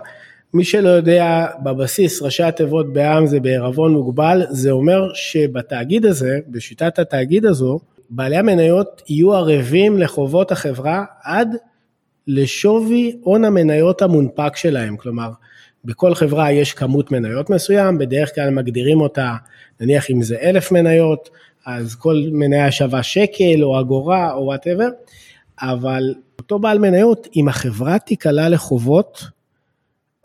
מי 0.55 0.63
שלא 0.63 0.89
יודע, 0.89 1.47
בבסיס 1.63 2.21
ראשי 2.21 2.43
התיבות 2.43 2.93
בעם 2.93 3.27
זה 3.27 3.39
בערבון 3.39 3.93
מוגבל, 3.93 4.43
זה 4.49 4.71
אומר 4.71 5.13
שבתאגיד 5.13 6.05
הזה, 6.05 6.39
בשיטת 6.47 6.99
התאגיד 6.99 7.45
הזו, 7.45 7.79
בעלי 8.09 8.37
המניות 8.37 9.01
יהיו 9.09 9.33
ערבים 9.33 9.97
לחובות 9.97 10.51
החברה 10.51 11.05
עד 11.23 11.55
לשווי 12.27 13.17
הון 13.21 13.45
המניות 13.45 14.01
המונפק 14.01 14.55
שלהם, 14.55 14.97
כלומר, 14.97 15.29
בכל 15.85 16.15
חברה 16.15 16.51
יש 16.51 16.73
כמות 16.73 17.11
מניות 17.11 17.49
מסוים, 17.49 17.97
בדרך 17.97 18.35
כלל 18.35 18.49
מגדירים 18.49 19.01
אותה, 19.01 19.35
נניח 19.79 20.09
אם 20.11 20.21
זה 20.21 20.37
אלף 20.41 20.71
מניות, 20.71 21.29
אז 21.65 21.95
כל 21.95 22.23
מניה 22.31 22.71
שווה 22.71 23.03
שקל 23.03 23.63
או 23.63 23.79
אגורה 23.79 24.33
או 24.33 24.45
וואטאבר, 24.45 24.89
אבל 25.61 26.13
אותו 26.39 26.59
בעל 26.59 26.79
מניות, 26.79 27.27
אם 27.35 27.47
החברה 27.47 27.99
תיקלע 27.99 28.49
לחובות, 28.49 29.34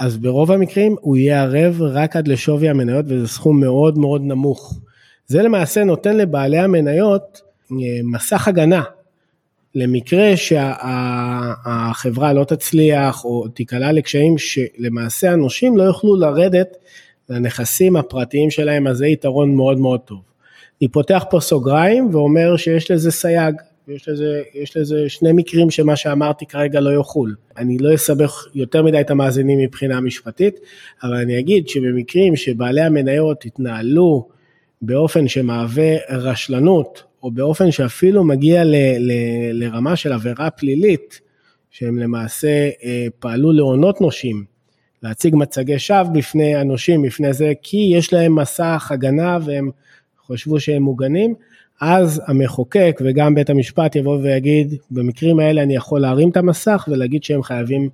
אז 0.00 0.16
ברוב 0.16 0.52
המקרים 0.52 0.96
הוא 1.00 1.16
יהיה 1.16 1.42
ערב 1.42 1.82
רק 1.82 2.16
עד 2.16 2.28
לשווי 2.28 2.68
המניות 2.68 3.04
וזה 3.08 3.28
סכום 3.28 3.60
מאוד 3.60 3.98
מאוד 3.98 4.22
נמוך. 4.24 4.78
זה 5.26 5.42
למעשה 5.42 5.84
נותן 5.84 6.16
לבעלי 6.16 6.58
המניות 6.58 7.40
אה, 7.72 7.76
מסך 8.04 8.48
הגנה 8.48 8.82
למקרה 9.74 10.36
שהחברה 10.36 12.32
לא 12.32 12.44
תצליח 12.44 13.24
או 13.24 13.48
תיקלע 13.48 13.92
לקשיים 13.92 14.34
שלמעשה 14.38 15.32
הנושים 15.32 15.76
לא 15.76 15.82
יוכלו 15.82 16.16
לרדת 16.16 16.76
לנכסים 17.28 17.96
הפרטיים 17.96 18.50
שלהם, 18.50 18.86
אז 18.86 18.96
זה 18.96 19.06
יתרון 19.06 19.54
מאוד 19.54 19.78
מאוד 19.78 20.00
טוב. 20.00 20.18
אני 20.82 20.88
פותח 20.88 21.24
פה 21.30 21.40
סוגריים 21.40 22.08
ואומר 22.12 22.56
שיש 22.56 22.90
לזה 22.90 23.10
סייג, 23.10 23.54
יש 23.94 24.08
לזה, 24.08 24.42
יש 24.54 24.76
לזה 24.76 25.08
שני 25.08 25.32
מקרים 25.32 25.70
שמה 25.70 25.96
שאמרתי 25.96 26.46
כרגע 26.46 26.80
לא 26.80 27.00
יחול. 27.00 27.34
אני 27.56 27.78
לא 27.78 27.94
אסבך 27.94 28.46
יותר 28.54 28.82
מדי 28.82 29.00
את 29.00 29.10
המאזינים 29.10 29.58
מבחינה 29.58 30.00
משפטית, 30.00 30.60
אבל 31.02 31.14
אני 31.14 31.38
אגיד 31.38 31.68
שבמקרים 31.68 32.36
שבעלי 32.36 32.80
המניות 32.80 33.44
התנהלו 33.44 34.28
באופן 34.82 35.28
שמהווה 35.28 35.96
רשלנות, 36.10 37.02
או 37.22 37.30
באופן 37.30 37.70
שאפילו 37.70 38.24
מגיע 38.24 38.64
ל, 38.64 38.74
ל, 38.98 39.12
לרמה 39.52 39.96
של 39.96 40.12
עבירה 40.12 40.50
פלילית, 40.50 41.20
שהם 41.70 41.98
למעשה 41.98 42.70
אה, 42.84 43.06
פעלו 43.18 43.52
להונות 43.52 44.00
נושים, 44.00 44.44
להציג 45.02 45.34
מצגי 45.36 45.78
שווא 45.78 46.02
בפני 46.02 46.56
הנושים, 46.56 47.02
בפני 47.02 47.32
זה, 47.32 47.52
כי 47.62 47.92
יש 47.96 48.12
להם 48.12 48.38
מסך 48.38 48.88
הגנה 48.90 49.38
והם 49.44 49.70
חשבו 50.26 50.60
שהם 50.60 50.82
מוגנים, 50.82 51.34
אז 51.80 52.22
המחוקק 52.26 53.00
וגם 53.04 53.34
בית 53.34 53.50
המשפט 53.50 53.96
יבוא 53.96 54.18
ויגיד, 54.22 54.74
במקרים 54.90 55.40
האלה 55.40 55.62
אני 55.62 55.76
יכול 55.76 56.00
להרים 56.00 56.30
את 56.30 56.36
המסך 56.36 56.88
ולהגיד 56.90 57.24
שהם 57.24 57.42
חייבים 57.42 57.88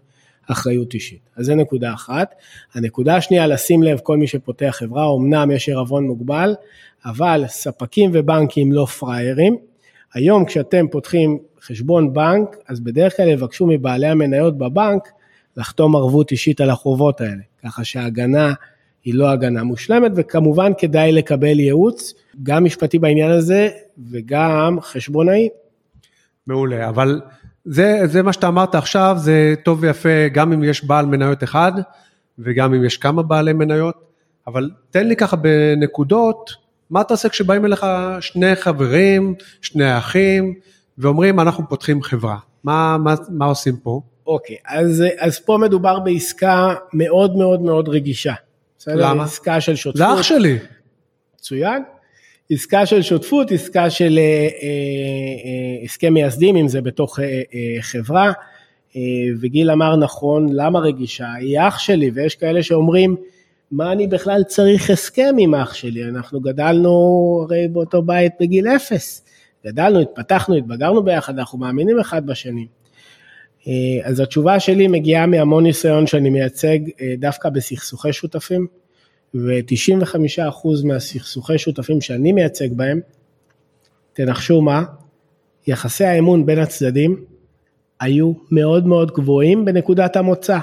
אחריות 0.46 0.94
אישית. 0.94 1.20
אז 1.36 1.46
זה 1.46 1.54
נקודה 1.54 1.94
אחת. 1.94 2.34
הנקודה 2.74 3.16
השנייה, 3.16 3.46
לשים 3.46 3.82
לב 3.82 3.98
כל 3.98 4.16
מי 4.16 4.26
שפותח 4.26 4.76
חברה, 4.78 5.14
אמנם 5.16 5.50
יש 5.50 5.68
עירבון 5.68 6.06
מוגבל, 6.06 6.54
אבל 7.04 7.44
ספקים 7.48 8.10
ובנקים 8.14 8.72
לא 8.72 8.84
פראיירים. 8.84 9.56
היום 10.14 10.44
כשאתם 10.44 10.88
פותחים 10.88 11.38
חשבון 11.62 12.12
בנק, 12.12 12.56
אז 12.68 12.80
בדרך 12.80 13.16
כלל 13.16 13.28
יבקשו 13.28 13.66
מבעלי 13.66 14.06
המניות 14.06 14.58
בבנק 14.58 15.08
לחתום 15.56 15.96
ערבות 15.96 16.30
אישית 16.30 16.60
על 16.60 16.70
החובות 16.70 17.20
האלה, 17.20 17.42
ככה 17.64 17.84
שההגנה 17.84 18.52
היא 19.06 19.14
לא 19.14 19.30
הגנה 19.30 19.62
מושלמת, 19.62 20.12
וכמובן 20.16 20.72
כדאי 20.78 21.12
לקבל 21.12 21.60
ייעוץ, 21.60 22.14
גם 22.42 22.64
משפטי 22.64 22.98
בעניין 22.98 23.30
הזה 23.30 23.68
וגם 24.10 24.78
חשבונאי. 24.80 25.48
מעולה, 26.46 26.88
אבל 26.88 27.20
זה, 27.64 28.00
זה 28.04 28.22
מה 28.22 28.32
שאתה 28.32 28.48
אמרת 28.48 28.74
עכשיו, 28.74 29.14
זה 29.18 29.54
טוב 29.64 29.78
ויפה 29.82 30.28
גם 30.32 30.52
אם 30.52 30.64
יש 30.64 30.84
בעל 30.84 31.06
מניות 31.06 31.44
אחד 31.44 31.72
וגם 32.38 32.74
אם 32.74 32.84
יש 32.84 32.96
כמה 32.96 33.22
בעלי 33.22 33.52
מניות, 33.52 33.94
אבל 34.46 34.70
תן 34.90 35.06
לי 35.08 35.16
ככה 35.16 35.36
בנקודות, 35.36 36.50
מה 36.90 37.00
אתה 37.00 37.14
עושה 37.14 37.28
כשבאים 37.28 37.64
אליך 37.64 37.86
שני 38.20 38.56
חברים, 38.56 39.34
שני 39.62 39.98
אחים, 39.98 40.54
ואומרים 40.98 41.40
אנחנו 41.40 41.68
פותחים 41.68 42.02
חברה, 42.02 42.38
מה, 42.64 42.96
מה, 42.98 43.14
מה 43.28 43.44
עושים 43.44 43.76
פה? 43.76 44.00
אוקיי, 44.26 44.56
אז, 44.66 45.04
אז 45.18 45.40
פה 45.40 45.58
מדובר 45.60 46.00
בעסקה 46.00 46.74
מאוד 46.92 47.36
מאוד 47.36 47.62
מאוד 47.62 47.88
רגישה. 47.88 48.34
בסדר? 48.86 49.10
למה? 49.10 49.24
עסקה 49.24 49.60
של 49.60 49.76
שותפות. 49.76 49.98
זה 49.98 50.14
אח 50.14 50.22
שלי. 50.22 50.58
מצוין. 51.38 51.82
עסקה 52.50 52.86
של 52.86 53.02
שותפות, 53.02 53.52
עסקה 53.52 53.90
של 53.90 54.18
אה, 54.18 54.22
אה, 54.22 54.68
אה, 55.44 55.84
הסכם 55.84 56.14
מייסדים, 56.14 56.56
אם 56.56 56.68
זה 56.68 56.80
בתוך 56.80 57.18
חברה. 57.80 58.32
וגיל 59.40 59.70
אמר 59.70 59.96
נכון, 59.96 60.46
למה 60.50 60.78
רגישה? 60.78 61.32
היא 61.32 61.58
אח 61.60 61.78
שלי, 61.78 62.10
ויש 62.14 62.34
כאלה 62.34 62.62
שאומרים, 62.62 63.16
מה 63.70 63.92
אני 63.92 64.06
בכלל 64.06 64.42
צריך 64.42 64.90
הסכם 64.90 65.34
עם 65.38 65.54
אח 65.54 65.74
שלי? 65.74 66.04
אנחנו 66.04 66.40
גדלנו 66.40 66.90
הרי 67.44 67.68
באותו 67.68 68.02
בית 68.02 68.32
בגיל 68.40 68.68
אפס. 68.68 69.24
גדלנו, 69.66 70.00
התפתחנו, 70.00 70.54
התבגרנו 70.54 71.02
ביחד, 71.02 71.38
אנחנו 71.38 71.58
מאמינים 71.58 72.00
אחד 72.00 72.26
בשני. 72.26 72.66
אז 74.04 74.20
התשובה 74.20 74.60
שלי 74.60 74.88
מגיעה 74.88 75.26
מהמון 75.26 75.64
ניסיון 75.64 76.06
שאני 76.06 76.30
מייצג 76.30 76.78
דווקא 77.18 77.48
בסכסוכי 77.48 78.12
שותפים. 78.12 78.66
ו-95% 79.34 80.68
מהסכסוכי 80.84 81.58
שותפים 81.58 82.00
שאני 82.00 82.32
מייצג 82.32 82.72
בהם, 82.72 83.00
תנחשו 84.12 84.62
מה, 84.62 84.84
יחסי 85.66 86.04
האמון 86.04 86.46
בין 86.46 86.58
הצדדים 86.58 87.24
היו 88.00 88.32
מאוד 88.50 88.86
מאוד 88.86 89.10
גבוהים 89.10 89.64
בנקודת 89.64 90.16
המוצא. 90.16 90.58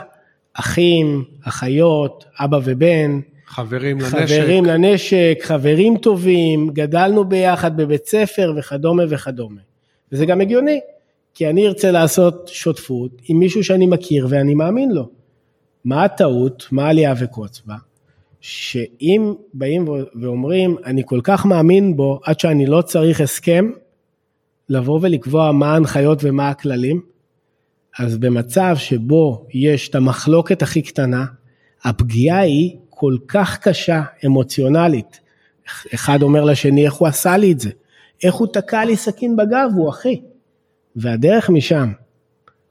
אחים, 0.53 1.23
אחיות, 1.43 2.25
אבא 2.39 2.59
ובן, 2.63 3.19
חברים 3.45 3.99
לנשק, 3.99 4.17
חברים 4.17 4.65
לנשק, 4.65 5.39
חברים 5.41 5.97
טובים, 5.97 6.69
גדלנו 6.73 7.25
ביחד 7.25 7.77
בבית 7.77 8.05
ספר 8.05 8.53
וכדומה 8.57 9.03
וכדומה. 9.09 9.61
וזה 10.11 10.25
גם 10.25 10.41
הגיוני, 10.41 10.79
כי 11.33 11.49
אני 11.49 11.67
ארצה 11.67 11.91
לעשות 11.91 12.47
שותפות 12.53 13.11
עם 13.27 13.39
מישהו 13.39 13.63
שאני 13.63 13.85
מכיר 13.85 14.27
ואני 14.29 14.55
מאמין 14.55 14.91
לו. 14.91 15.09
מה 15.85 16.03
הטעות, 16.03 16.67
מה 16.71 16.89
עלייה 16.89 17.13
וקוץ 17.19 17.61
בה? 17.65 17.75
שאם 18.41 19.33
באים 19.53 19.87
ואומרים, 20.21 20.77
אני 20.85 21.01
כל 21.05 21.19
כך 21.23 21.45
מאמין 21.45 21.95
בו 21.95 22.19
עד 22.23 22.39
שאני 22.39 22.65
לא 22.65 22.81
צריך 22.81 23.21
הסכם, 23.21 23.71
לבוא 24.69 24.99
ולקבוע 25.01 25.51
מה 25.51 25.73
ההנחיות 25.73 26.19
ומה 26.23 26.49
הכללים, 26.49 27.01
אז 27.99 28.17
במצב 28.17 28.75
שבו 28.77 29.47
יש 29.53 29.89
את 29.89 29.95
המחלוקת 29.95 30.61
הכי 30.61 30.81
קטנה, 30.81 31.25
הפגיעה 31.83 32.39
היא 32.39 32.77
כל 32.89 33.17
כך 33.27 33.59
קשה 33.59 34.03
אמוציונלית. 34.25 35.19
אחד 35.93 36.21
אומר 36.21 36.43
לשני, 36.43 36.85
איך 36.85 36.93
הוא 36.93 37.07
עשה 37.07 37.37
לי 37.37 37.51
את 37.51 37.59
זה? 37.59 37.69
איך 38.23 38.35
הוא 38.35 38.47
תקע 38.53 38.85
לי 38.85 38.95
סכין 38.95 39.35
בגב? 39.35 39.69
הוא 39.75 39.89
אחי. 39.89 40.21
והדרך 40.95 41.49
משם 41.49 41.91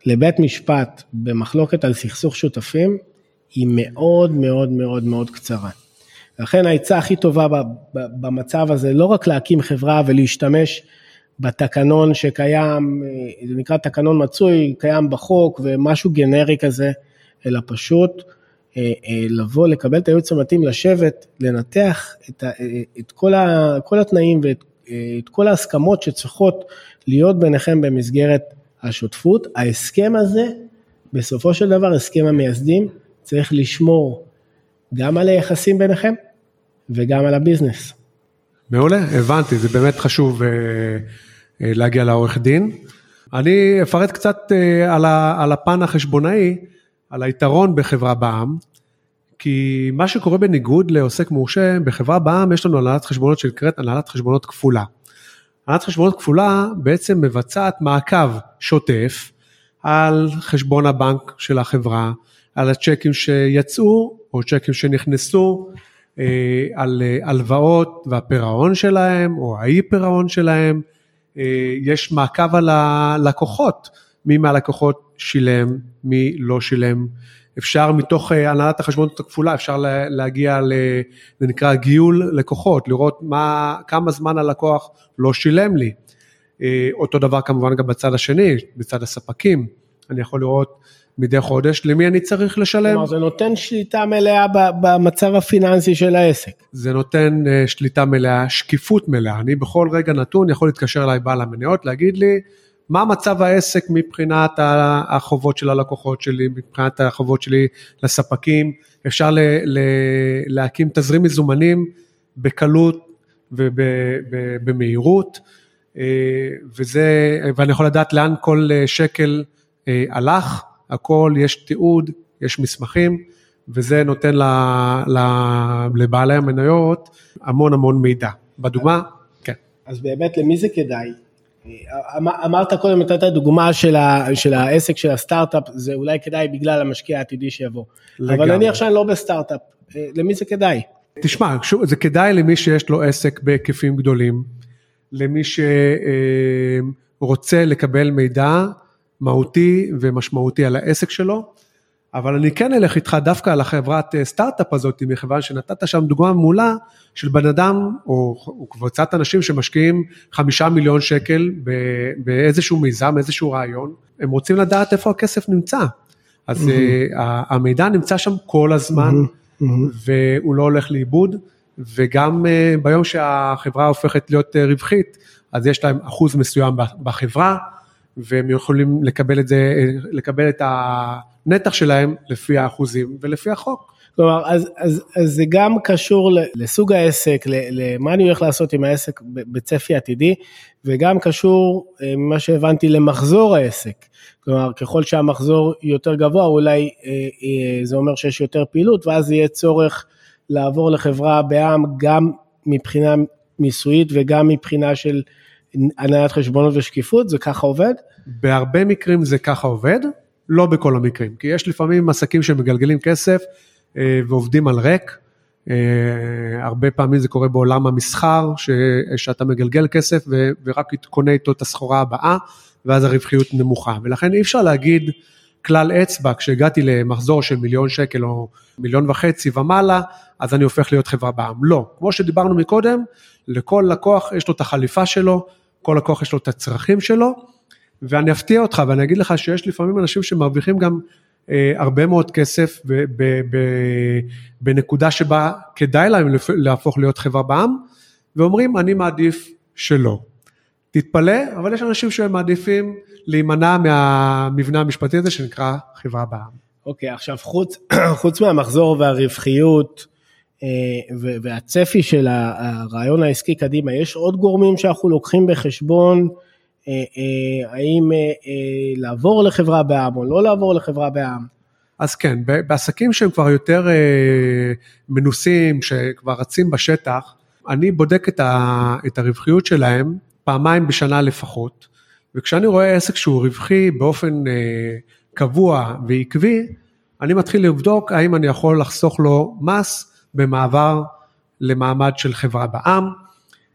לבית 0.06 0.38
משפט 0.38 1.02
במחלוקת 1.12 1.84
על 1.84 1.92
סכסוך 1.92 2.36
שותפים, 2.36 2.98
היא 3.54 3.66
מאוד 3.70 4.32
מאוד 4.32 4.70
מאוד 4.70 5.04
מאוד 5.04 5.30
קצרה. 5.30 5.70
לכן 6.38 6.66
העצה 6.66 6.98
הכי 6.98 7.16
טובה 7.16 7.46
במצב 7.94 8.70
הזה, 8.70 8.92
לא 8.92 9.04
רק 9.04 9.26
להקים 9.26 9.60
חברה 9.60 10.02
ולהשתמש 10.06 10.82
בתקנון 11.40 12.14
שקיים, 12.14 13.02
זה 13.48 13.54
נקרא 13.54 13.76
תקנון 13.76 14.22
מצוי, 14.22 14.74
קיים 14.78 15.10
בחוק 15.10 15.60
ומשהו 15.64 16.10
גנרי 16.10 16.56
כזה, 16.60 16.92
אלא 17.46 17.60
פשוט 17.66 18.22
אה, 18.76 18.92
אה, 19.08 19.26
לבוא, 19.30 19.68
לקבל 19.68 19.98
את 19.98 20.08
הייעוץ 20.08 20.32
המתאים, 20.32 20.64
לשבת, 20.64 21.26
לנתח 21.40 22.14
את, 22.30 22.44
אה, 22.44 22.50
את 22.98 23.12
כל, 23.12 23.34
ה, 23.34 23.76
כל 23.84 23.98
התנאים 23.98 24.40
ואת 24.44 24.64
את 25.18 25.28
כל 25.28 25.48
ההסכמות 25.48 26.02
שצריכות 26.02 26.64
להיות 27.06 27.38
ביניכם 27.38 27.80
במסגרת 27.80 28.42
השותפות. 28.82 29.46
ההסכם 29.56 30.12
הזה, 30.16 30.46
בסופו 31.12 31.54
של 31.54 31.68
דבר, 31.68 31.92
הסכם 31.92 32.26
המייסדים, 32.26 32.88
צריך 33.22 33.52
לשמור 33.52 34.24
גם 34.94 35.18
על 35.18 35.28
היחסים 35.28 35.78
ביניכם 35.78 36.14
וגם 36.90 37.24
על 37.24 37.34
הביזנס. 37.34 37.92
מעולה, 38.70 38.98
הבנתי, 39.18 39.58
זה 39.58 39.68
באמת 39.68 39.98
חשוב 39.98 40.42
אה, 40.42 40.48
אה, 40.48 41.72
להגיע 41.74 42.04
לעורך 42.04 42.38
דין. 42.38 42.70
אני 43.32 43.82
אפרט 43.82 44.10
קצת 44.10 44.52
אה, 44.52 44.94
על, 44.94 45.04
ה, 45.04 45.42
על 45.42 45.52
הפן 45.52 45.82
החשבונאי, 45.82 46.56
על 47.10 47.22
היתרון 47.22 47.74
בחברה 47.74 48.14
בע"מ, 48.14 48.56
כי 49.38 49.90
מה 49.92 50.08
שקורה 50.08 50.38
בניגוד 50.38 50.90
לעוסק 50.90 51.30
מורשה, 51.30 51.80
בחברה 51.84 52.18
בע"מ 52.18 52.52
יש 52.52 52.66
לנו 52.66 52.78
הנהלת 52.78 53.04
חשבונות 53.04 53.38
שנקראת 53.38 53.78
הנהלת 53.78 54.08
חשבונות 54.08 54.46
כפולה. 54.46 54.84
הנהלת 55.66 55.82
חשבונות 55.82 56.18
כפולה 56.18 56.66
בעצם 56.76 57.20
מבצעת 57.20 57.74
מעקב 57.80 58.30
שוטף 58.60 59.32
על 59.82 60.28
חשבון 60.40 60.86
הבנק 60.86 61.32
של 61.38 61.58
החברה, 61.58 62.12
על 62.54 62.70
הצ'קים 62.70 63.12
שיצאו 63.12 64.18
או 64.34 64.42
צ'קים 64.42 64.74
שנכנסו, 64.74 65.68
אה, 66.18 66.66
על 66.74 67.02
אה, 67.04 67.18
הלוואות 67.30 68.04
והפירעון 68.06 68.74
שלהם 68.74 69.38
או 69.38 69.58
האי 69.58 69.82
פירעון 69.82 70.28
שלהם, 70.28 70.80
אה, 71.38 71.74
יש 71.82 72.12
מעקב 72.12 72.54
על 72.54 72.68
הלקוחות, 72.68 73.88
מי 74.26 74.38
מהלקוחות 74.38 75.14
שילם, 75.18 75.68
מי 76.04 76.36
לא 76.38 76.60
שילם. 76.60 77.06
אפשר 77.58 77.92
מתוך 77.92 78.32
הנהלת 78.32 78.80
החשבונות 78.80 79.20
הכפולה, 79.20 79.54
אפשר 79.54 79.76
להגיע, 80.08 80.60
ל, 80.60 80.72
זה 81.40 81.46
נקרא 81.46 81.74
גיול 81.74 82.30
לקוחות, 82.32 82.88
לראות 82.88 83.18
מה, 83.22 83.76
כמה 83.88 84.10
זמן 84.10 84.38
הלקוח 84.38 84.90
לא 85.18 85.32
שילם 85.32 85.76
לי. 85.76 85.92
אותו 86.92 87.18
דבר 87.18 87.40
כמובן 87.40 87.76
גם 87.76 87.86
בצד 87.86 88.14
השני, 88.14 88.56
בצד 88.76 89.02
הספקים, 89.02 89.66
אני 90.10 90.20
יכול 90.20 90.40
לראות 90.40 90.78
מדי 91.18 91.40
חודש, 91.40 91.82
למי 91.84 92.06
אני 92.06 92.20
צריך 92.20 92.58
לשלם. 92.58 92.92
כלומר 92.92 93.06
זה 93.06 93.18
נותן 93.18 93.56
שליטה 93.56 94.06
מלאה 94.06 94.46
במצב 94.80 95.34
הפיננסי 95.34 95.94
של 95.94 96.16
העסק. 96.16 96.52
זה 96.72 96.92
נותן 96.92 97.42
uh, 97.46 97.68
שליטה 97.68 98.04
מלאה, 98.04 98.48
שקיפות 98.48 99.08
מלאה. 99.08 99.40
אני 99.40 99.54
בכל 99.54 99.88
רגע 99.92 100.12
נתון 100.12 100.50
יכול 100.50 100.68
להתקשר 100.68 101.04
אליי 101.04 101.20
בעל 101.20 101.40
המניות, 101.40 101.86
להגיד 101.86 102.16
לי 102.16 102.40
מה 102.92 103.04
מצב 103.04 103.42
העסק 103.42 103.84
מבחינת 103.90 104.50
החובות 105.08 105.58
של 105.58 105.70
הלקוחות 105.70 106.22
שלי, 106.22 106.48
מבחינת 106.48 107.00
החובות 107.00 107.42
שלי 107.42 107.68
לספקים. 108.02 108.72
אפשר 109.06 109.30
ל, 109.30 109.38
ל, 109.64 109.78
להקים 110.46 110.88
תזרים 110.94 111.22
מזומנים 111.22 111.86
בקלות 112.36 113.08
ובמהירות, 113.52 115.40
אה, 115.98 116.04
וזה, 116.78 117.40
ואני 117.56 117.72
יכול 117.72 117.86
לדעת 117.86 118.12
לאן 118.12 118.34
כל 118.40 118.68
אה, 118.72 118.86
שקל 118.86 119.44
הלך. 120.10 120.62
הכל, 120.90 121.34
יש 121.38 121.56
תיעוד, 121.64 122.10
יש 122.40 122.58
מסמכים, 122.58 123.22
וזה 123.68 124.04
נותן 124.04 124.34
ל, 124.34 124.42
ל, 125.06 125.18
לבעלי 125.94 126.34
המניות 126.34 127.08
המון 127.42 127.72
המון 127.72 128.02
מידע. 128.02 128.30
בדוגמה, 128.58 129.02
כן. 129.44 129.52
אז 129.86 130.00
באמת 130.00 130.36
למי 130.38 130.56
זה 130.56 130.68
כדאי? 130.74 131.08
אמ, 131.66 132.28
אמרת 132.28 132.72
קודם, 132.74 133.02
נתת 133.02 133.22
דוגמה 133.22 133.72
של, 133.72 133.96
ה, 133.96 134.26
של 134.34 134.54
העסק 134.54 134.96
של 134.96 135.10
הסטארט-אפ, 135.10 135.62
זה 135.74 135.94
אולי 135.94 136.18
כדאי 136.20 136.48
בגלל 136.48 136.80
המשקיע 136.80 137.18
העתידי 137.18 137.50
שיבוא. 137.50 137.84
לגמרי. 138.18 138.36
אבל 138.36 138.56
נניח 138.56 138.74
שאני 138.74 138.94
לא 138.94 139.04
בסטארט-אפ, 139.04 139.60
אה, 139.96 140.06
למי 140.16 140.34
זה 140.34 140.44
כדאי? 140.44 140.82
תשמע, 141.20 141.56
זה 141.82 141.96
כדאי 141.96 142.32
למי 142.32 142.56
שיש 142.56 142.88
לו 142.88 143.02
עסק 143.02 143.40
בהיקפים 143.42 143.96
גדולים, 143.96 144.42
למי 145.12 145.42
שרוצה 147.18 147.56
אה, 147.56 147.64
לקבל 147.64 148.10
מידע 148.10 148.66
מהותי 149.20 149.90
ומשמעותי 150.00 150.64
על 150.64 150.76
העסק 150.76 151.10
שלו, 151.10 151.51
אבל 152.14 152.34
אני 152.34 152.50
כן 152.50 152.72
אלך 152.74 152.96
איתך 152.96 153.16
דווקא 153.24 153.50
על 153.50 153.60
החברת 153.60 154.14
אה, 154.14 154.24
סטארט-אפ 154.24 154.72
הזאת, 154.72 155.02
מכיוון 155.06 155.42
שנתת 155.42 155.88
שם 155.88 156.04
דוגמה 156.06 156.32
מעולה 156.32 156.74
של 157.14 157.28
בן 157.28 157.46
אדם 157.46 157.96
או, 158.06 158.36
או 158.46 158.66
קבוצת 158.66 159.14
אנשים 159.14 159.42
שמשקיעים 159.42 160.04
חמישה 160.32 160.68
מיליון 160.68 161.00
שקל 161.00 161.50
באיזשהו 162.18 162.80
מיזם, 162.80 163.18
איזשהו 163.18 163.50
רעיון, 163.50 163.94
הם 164.20 164.30
רוצים 164.30 164.56
לדעת 164.56 164.92
איפה 164.92 165.10
הכסף 165.10 165.48
נמצא. 165.48 165.78
אז 166.46 166.68
mm-hmm. 166.68 167.14
המידע 167.48 167.88
נמצא 167.88 168.16
שם 168.16 168.32
כל 168.46 168.72
הזמן, 168.72 169.14
mm-hmm. 169.14 169.64
והוא 170.04 170.54
לא 170.54 170.62
הולך 170.62 170.90
לאיבוד, 170.90 171.36
וגם 171.78 172.44
uh, 172.46 172.80
ביום 172.82 173.04
שהחברה 173.04 173.86
הופכת 173.86 174.30
להיות 174.30 174.56
רווחית, 174.56 175.18
אז 175.52 175.66
יש 175.66 175.84
להם 175.84 175.98
אחוז 176.04 176.36
מסוים 176.36 176.74
בחברה, 177.02 177.56
והם 178.16 178.50
יכולים 178.50 179.04
לקבל 179.04 179.40
את 179.40 179.48
זה, 179.48 179.86
לקבל 180.10 180.48
את 180.48 180.62
הנתח 181.46 181.72
שלהם 181.72 182.14
לפי 182.28 182.58
האחוזים 182.58 183.16
ולפי 183.20 183.50
החוק. 183.50 183.92
כלומר, 184.16 184.42
אז, 184.46 184.70
אז, 184.78 185.02
אז 185.16 185.30
זה 185.30 185.44
גם 185.48 185.76
קשור 185.84 186.30
לסוג 186.54 186.92
העסק, 186.92 187.44
למה 187.46 188.14
אני 188.14 188.22
הולך 188.22 188.42
לעשות 188.42 188.72
עם 188.72 188.84
העסק 188.84 189.20
בצפי 189.24 189.94
עתידי, 189.94 190.34
וגם 190.84 191.18
קשור, 191.18 191.86
אה, 192.02 192.16
ממה 192.16 192.38
שהבנתי, 192.38 192.88
למחזור 192.88 193.56
העסק. 193.56 194.04
כלומר, 194.44 194.72
ככל 194.72 195.02
שהמחזור 195.02 195.74
יותר 195.82 196.14
גבוה, 196.14 196.44
אולי 196.44 196.90
אה, 197.04 197.10
אה, 197.10 197.84
זה 197.84 197.96
אומר 197.96 198.14
שיש 198.14 198.40
יותר 198.40 198.64
פעילות, 198.72 199.06
ואז 199.06 199.30
יהיה 199.30 199.48
צורך 199.48 200.06
לעבור 200.50 200.90
לחברה 200.90 201.42
בע"מ 201.42 201.84
גם 201.96 202.30
מבחינה 202.66 203.14
מיסויית 203.58 204.08
וגם 204.12 204.48
מבחינה 204.48 204.94
של 204.94 205.22
הנהלת 205.98 206.32
חשבונות 206.32 206.76
ושקיפות, 206.76 207.28
זה 207.28 207.38
ככה 207.38 207.66
עובד? 207.66 207.94
בהרבה 208.26 208.84
מקרים 208.84 209.24
זה 209.24 209.38
ככה 209.38 209.68
עובד, 209.68 210.00
לא 210.54 210.66
בכל 210.66 210.96
המקרים, 210.96 211.34
כי 211.38 211.46
יש 211.46 211.68
לפעמים 211.68 212.08
עסקים 212.08 212.42
שמגלגלים 212.42 212.98
כסף 212.98 213.42
אה, 213.96 214.20
ועובדים 214.28 214.68
על 214.68 214.78
ריק, 214.78 215.18
אה, 215.70 215.76
הרבה 216.64 216.90
פעמים 216.90 217.20
זה 217.20 217.28
קורה 217.28 217.48
בעולם 217.48 217.86
המסחר, 217.86 218.52
ש, 218.56 218.70
שאתה 219.16 219.44
מגלגל 219.44 219.86
כסף 219.88 220.24
ו, 220.28 220.50
ורק 220.64 220.86
קונה 221.10 221.32
איתו 221.32 221.52
את 221.52 221.62
הסחורה 221.62 222.00
הבאה, 222.00 222.36
ואז 222.84 223.04
הרווחיות 223.04 223.46
נמוכה, 223.52 223.98
ולכן 224.02 224.32
אי 224.32 224.40
אפשר 224.40 224.62
להגיד 224.62 225.10
כלל 225.64 225.92
אצבע, 225.92 226.32
כשהגעתי 226.34 226.82
למחזור 226.82 227.42
של 227.42 227.56
מיליון 227.56 227.88
שקל 227.88 228.24
או 228.24 228.48
מיליון 228.78 229.10
וחצי 229.10 229.50
ומעלה, 229.54 230.00
אז 230.38 230.54
אני 230.54 230.64
הופך 230.64 230.92
להיות 230.92 231.06
חברה 231.06 231.30
בעם. 231.30 231.64
לא, 231.64 231.90
כמו 231.98 232.12
שדיברנו 232.12 232.54
מקודם, 232.54 233.04
לכל 233.48 233.84
לקוח 233.88 234.32
יש 234.36 234.48
לו 234.48 234.54
את 234.54 234.60
החליפה 234.60 235.06
שלו, 235.06 235.46
כל 235.82 235.94
לקוח 235.96 236.22
יש 236.22 236.32
לו 236.32 236.38
את 236.38 236.48
הצרכים 236.48 237.00
שלו, 237.00 237.34
ואני 238.02 238.32
אפתיע 238.32 238.60
אותך 238.60 238.82
ואני 238.88 239.02
אגיד 239.02 239.18
לך 239.18 239.38
שיש 239.38 239.68
לפעמים 239.68 239.98
אנשים 239.98 240.22
שמרוויחים 240.22 240.78
גם 240.78 240.98
אה, 241.50 241.72
הרבה 241.76 242.06
מאוד 242.06 242.30
כסף 242.30 242.80
ב, 242.84 243.04
ב, 243.16 243.40
ב, 243.50 243.58
בנקודה 244.60 245.10
שבה 245.10 245.52
כדאי 245.76 246.10
להם 246.10 246.28
להפוך 246.48 246.98
להיות 246.98 247.18
חברה 247.18 247.42
בעם, 247.42 247.76
ואומרים 248.36 248.76
אני 248.76 248.94
מעדיף 248.94 249.48
שלא. 249.74 250.18
תתפלא, 250.90 251.56
אבל 251.56 251.74
יש 251.74 251.82
אנשים 251.82 252.10
שמעדיפים 252.10 252.94
להימנע 253.26 253.78
מהמבנה 253.78 254.80
המשפטי 254.80 255.16
הזה 255.16 255.30
שנקרא 255.30 255.76
חברה 255.94 256.24
בעם. 256.24 256.62
אוקיי, 256.86 257.10
okay, 257.10 257.14
עכשיו 257.14 257.36
חוץ, 257.42 257.78
חוץ 258.20 258.40
מהמחזור 258.40 258.96
והרווחיות, 258.98 260.06
אה, 260.62 260.68
והצפי 261.42 262.02
של 262.02 262.28
הרעיון 262.30 263.22
העסקי 263.22 263.54
קדימה, 263.54 263.94
יש 263.94 264.16
עוד 264.16 264.36
גורמים 264.36 264.76
שאנחנו 264.76 265.08
לוקחים 265.08 265.46
בחשבון, 265.46 266.28
האם 267.68 268.10
לעבור 268.96 269.44
לחברה 269.44 269.82
בע"מ 269.82 270.16
או 270.16 270.24
לא 270.24 270.42
לעבור 270.42 270.74
לחברה 270.74 271.10
בע"מ? 271.10 271.46
אז 271.98 272.14
כן, 272.14 272.38
בעסקים 272.66 273.12
שהם 273.12 273.30
כבר 273.30 273.50
יותר 273.50 273.86
מנוסים, 275.08 275.82
שכבר 275.82 276.32
רצים 276.32 276.70
בשטח, 276.70 277.34
אני 277.68 277.92
בודק 277.92 278.26
את 279.06 279.18
הרווחיות 279.18 279.66
שלהם 279.66 280.16
פעמיים 280.44 280.86
בשנה 280.86 281.22
לפחות, 281.22 281.86
וכשאני 282.34 282.66
רואה 282.66 282.96
עסק 282.96 283.16
שהוא 283.16 283.44
רווחי 283.44 283.90
באופן 283.90 284.44
קבוע 285.34 285.96
ועקבי, 286.08 286.66
אני 287.20 287.34
מתחיל 287.34 287.66
לבדוק 287.66 288.12
האם 288.12 288.34
אני 288.34 288.46
יכול 288.46 288.80
לחסוך 288.80 289.20
לו 289.20 289.56
מס 289.60 290.12
במעבר 290.34 291.02
למעמד 291.60 292.12
של 292.16 292.34
חברה 292.34 292.66
בע"מ. 292.66 293.12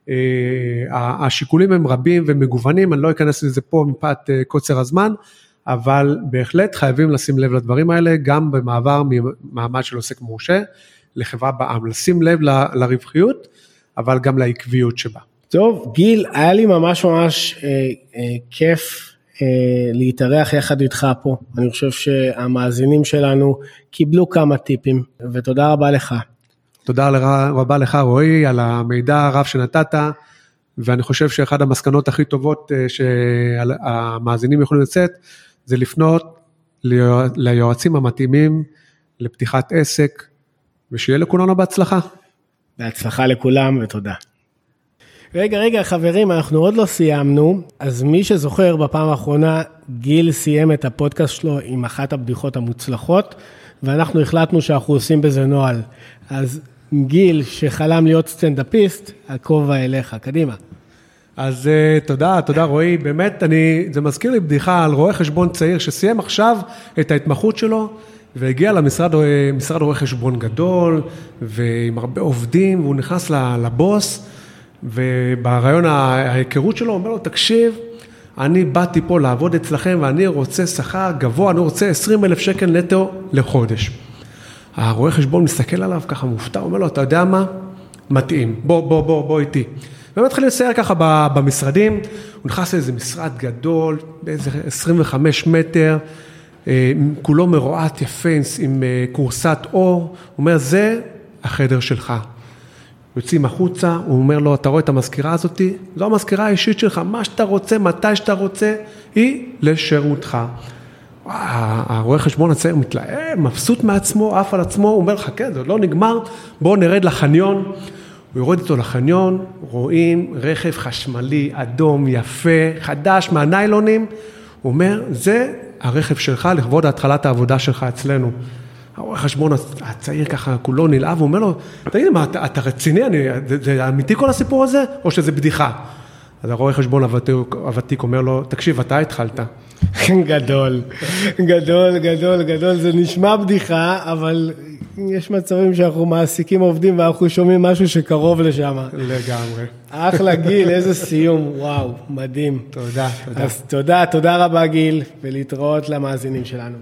אה, 0.10 1.26
השיקולים 1.26 1.72
הם 1.72 1.88
רבים 1.88 2.24
ומגוונים, 2.28 2.93
אני 2.93 3.02
לא 3.02 3.12
אכנס 3.12 3.43
לזה 3.43 3.62
פה 3.62 3.86
מפאת 3.88 4.30
אה, 4.30 4.43
קוצר 4.48 4.80
הזמן, 4.80 5.13
אבל 5.67 6.17
בהחלט 6.32 6.76
חייבים 6.76 7.12
לשים 7.12 7.39
לב 7.39 7.54
לדברים 7.54 7.89
האלה, 7.89 8.15
גם 8.15 8.52
במעבר 8.52 9.04
ממעמד 9.10 9.84
של 9.84 9.96
עוסק 9.96 10.22
מורשה 10.22 10.62
לחברה 11.15 11.52
בע"מ, 11.52 11.86
לשים 11.86 12.22
לב 12.22 12.41
לרווחיות, 12.74 13.48
אבל 13.98 14.20
גם 14.20 14.38
לעקביות 14.38 14.98
שבה. 14.98 15.20
טוב, 15.50 15.91
גיל, 15.96 16.26
היה 16.34 16.54
לי 16.54 16.65
ממש 16.65 17.06
ממש 17.06 17.63
אה, 17.63 17.70
אה, 18.15 18.22
כיף 18.52 19.13
להתארח 19.93 20.54
יחד 20.54 20.82
איתך 20.82 21.08
פה. 21.24 21.38
אני 21.58 21.70
חושב 21.70 21.91
שהמאזינים 21.91 23.04
שלנו 23.06 23.60
קיבלו 23.91 24.30
כמה 24.30 24.58
טיפים, 24.58 25.04
ותודה 25.34 25.72
רבה 25.72 25.91
לך. 25.91 26.15
תודה 26.88 27.10
רבה 27.50 27.78
לך 27.78 27.95
רועי 27.95 28.45
על 28.45 28.60
המידע 28.60 29.26
הרב 29.26 29.45
שנתת, 29.45 29.95
ואני 30.78 31.04
חושב 31.04 31.30
שאחד 31.30 31.62
המסקנות 31.62 32.08
הכי 32.08 32.26
טובות 32.26 32.71
שהמאזינים 32.88 34.62
יכולים 34.62 34.84
לצאת, 34.84 35.12
זה 35.65 35.78
לפנות 35.78 36.39
ליועצים 37.36 37.95
המתאימים 37.95 38.63
לפתיחת 39.19 39.71
עסק, 39.71 40.23
ושיהיה 40.91 41.17
לכולנו 41.17 41.56
בהצלחה. 41.56 42.00
בהצלחה 42.80 43.28
לכולם 43.28 43.80
ותודה. 43.82 44.13
רגע, 45.36 45.60
רגע, 45.60 45.84
חברים, 45.84 46.32
אנחנו 46.32 46.60
עוד 46.60 46.73
לא 46.73 46.86
סיימנו, 46.86 47.62
אז 47.80 48.04
מי 48.04 48.23
שזוכר, 48.23 48.76
בפעם 48.76 49.10
האחרונה 49.10 49.62
גיל 50.00 50.32
סיים 50.32 50.71
את 50.71 50.86
הפודקאסט 50.86 51.36
שלו 51.36 51.60
עם 51.63 51.86
אחת 51.86 52.13
הבדיחות 52.13 52.56
המוצלחות, 52.56 53.36
ואנחנו 53.84 54.21
החלטנו 54.21 54.62
שאנחנו 54.62 54.93
עושים 54.93 55.21
בזה 55.21 55.45
נוהל. 55.45 55.82
אז 56.30 56.62
גיל, 56.93 57.43
שחלם 57.43 58.06
להיות 58.06 58.28
סטנדאפיסט, 58.28 59.12
הכובע 59.30 59.76
אליך, 59.76 60.15
קדימה. 60.21 60.54
אז 61.38 61.69
uh, 61.69 62.08
תודה, 62.08 62.41
תודה 62.41 62.63
רועי, 62.63 62.97
באמת, 62.97 63.43
אני, 63.43 63.88
זה 63.91 64.02
מזכיר 64.02 64.32
לי 64.32 64.39
בדיחה 64.39 64.86
על 64.86 64.93
רואה 64.93 65.13
חשבון 65.13 65.50
צעיר 65.50 65.78
שסיים 65.78 66.19
עכשיו 66.19 66.58
את 67.00 67.12
ההתמחות 67.12 67.58
שלו, 67.58 67.89
והגיע 68.36 68.71
למשרד 68.71 69.12
משרד 69.54 69.82
רואה 69.82 69.95
חשבון 69.95 70.39
גדול, 70.39 71.02
ועם 71.41 71.97
הרבה 71.97 72.21
עובדים, 72.21 72.80
והוא 72.84 72.95
נכנס 72.95 73.30
לבוס, 73.63 74.26
וברעיון 74.84 75.86
ההיכרות 75.86 76.78
שלו, 76.78 76.93
אומר 76.93 77.10
לו, 77.10 77.17
תקשיב, 77.17 77.76
אני 78.38 78.65
באתי 78.65 79.02
פה 79.08 79.19
לעבוד 79.19 79.56
אצלכם 79.56 79.97
ואני 80.02 80.28
רוצה 80.28 80.67
שכר 80.67 81.12
גבוה, 81.17 81.52
אני 81.52 81.60
רוצה 81.60 81.89
20 81.89 82.26
אלף 82.26 82.39
שקל 82.39 82.71
נטו 82.71 83.12
לחודש. 83.34 83.91
הרואה 84.78 85.12
חשבון 85.12 85.44
מסתכל 85.44 85.84
עליו 85.84 86.02
ככה 86.08 86.28
מופתע, 86.28 86.60
אומר 86.60 86.78
לו, 86.78 86.88
אתה 86.88 87.02
יודע 87.02 87.26
מה? 87.26 87.46
מתאים, 88.10 88.56
בוא, 88.63 88.90
בוא, 88.90 89.02
בוא, 89.02 89.28
בוא 89.28 89.40
איתי. 89.40 89.63
והם 90.18 90.26
מתחילים 90.26 90.48
לסייר 90.48 90.74
ככה 90.74 90.94
במשרדים, 91.34 91.94
הוא 91.94 92.02
נכנס 92.46 92.74
לאיזה 92.74 92.92
משרד 92.92 93.32
גדול, 93.38 94.00
באיזה 94.24 94.50
25 94.68 95.48
מטר, 95.48 95.98
אה, 96.68 96.92
כולו 97.22 97.48
מרועט 97.48 98.02
יפה 98.02 98.30
עם 98.60 98.84
כורסת 99.12 99.58
אה, 99.66 99.70
אור, 99.74 100.02
הוא 100.02 100.16
אומר, 100.38 100.58
זה 100.58 101.02
החדר 101.44 101.80
שלך. 101.80 102.13
יוצאים 103.16 103.46
החוצה, 103.46 103.98
הוא 104.06 104.18
אומר 104.18 104.40
לו, 104.40 104.56
אתה 104.56 104.70
רואה 104.70 104.80
את 104.80 104.90
המזכירה 104.90 105.34
הזאתי? 105.34 105.74
זו 105.96 106.06
המזכירה 106.06 106.46
האישית 106.46 106.80
שלך, 106.80 107.02
מה 107.06 107.24
שאתה 107.24 107.44
רוצה, 107.44 107.78
מתי 107.78 108.16
שאתה 108.16 108.34
רוצה, 108.34 108.76
היא 109.16 109.46
לשירותך. 109.62 110.38
הרואה 111.30 112.20
חשבון 112.20 112.52
הצעיר 112.52 112.76
מתלהב, 112.76 113.40
מבסוט 113.40 113.84
מעצמו, 113.84 114.38
עף 114.38 114.54
על 114.54 114.62
עצמו, 114.62 114.88
הוא 114.88 114.98
אומר 114.98 115.13
לך, 115.13 115.30
כן, 115.36 115.54
זה 115.54 115.60
עוד 115.60 115.68
לא 115.68 115.80
נגמר, 115.80 116.20
בואו 116.62 116.76
נרד 116.76 117.06
לחניון. 117.06 117.56
הוא 118.34 118.42
יורד 118.42 118.60
איתו 118.60 118.78
לחניון, 118.78 119.46
רואים 119.62 120.34
רכב 120.42 120.72
חשמלי 120.72 121.52
אדום, 121.54 122.08
יפה, 122.08 122.50
חדש, 122.80 123.30
מהניילונים. 123.32 124.06
הוא 124.62 124.72
אומר, 124.72 125.04
זה 125.12 125.54
הרכב 125.82 126.16
שלך 126.16 126.50
לכבוד 126.56 126.86
התחלת 126.86 127.26
העבודה 127.26 127.60
שלך 127.60 127.84
אצלנו. 127.84 128.32
הרואה 128.98 129.18
חשבון 129.18 129.52
הצעיר 129.82 130.26
ככה 130.26 130.58
כולו 130.62 130.88
נלהב, 130.88 131.18
הוא 131.20 131.28
אומר 131.28 131.40
לו, 131.40 131.56
תגיד, 131.92 132.10
מה, 132.10 132.24
אתה, 132.24 132.46
אתה 132.46 132.62
רציני? 132.62 133.06
אני, 133.06 133.18
זה, 133.48 133.58
זה 133.62 133.88
אמיתי 133.88 134.16
כל 134.16 134.30
הסיפור 134.30 134.63
הזה, 134.63 134.84
או 135.04 135.12
שזה 135.12 135.32
בדיחה? 135.32 135.72
אז 136.44 136.50
הרואה 136.50 136.74
חשבון 136.74 137.04
הוותיק 137.52 138.04
אומר 138.04 138.22
לו, 138.22 138.44
תקשיב, 138.44 138.80
אתה 138.80 138.98
התחלת. 139.00 139.40
גדול, 140.10 140.82
גדול, 141.42 141.98
גדול, 141.98 142.44
גדול, 142.44 142.76
זה 142.76 142.92
נשמע 142.94 143.36
בדיחה, 143.36 144.00
אבל 144.04 144.52
יש 144.98 145.32
מצבים 145.32 145.76
שאנחנו 145.76 146.06
מעסיקים 146.06 146.62
עובדים 146.62 147.00
ואנחנו 147.00 147.30
שומעים 147.30 147.62
משהו 147.62 147.90
שקרוב 147.90 148.42
לשם. 148.42 148.78
לגמרי. 148.94 149.66
אחלה 149.90 150.36
גיל, 150.48 150.70
איזה 150.70 150.94
סיום, 150.94 151.52
וואו, 151.58 151.94
מדהים. 152.10 152.60
תודה, 152.70 153.10
תודה. 153.26 153.44
אז 153.44 153.62
תודה, 153.68 154.06
תודה 154.06 154.46
רבה 154.46 154.68
גיל, 154.68 155.04
ולהתראות 155.24 155.90
למאזינים 155.90 156.46
שלנו. 156.46 156.78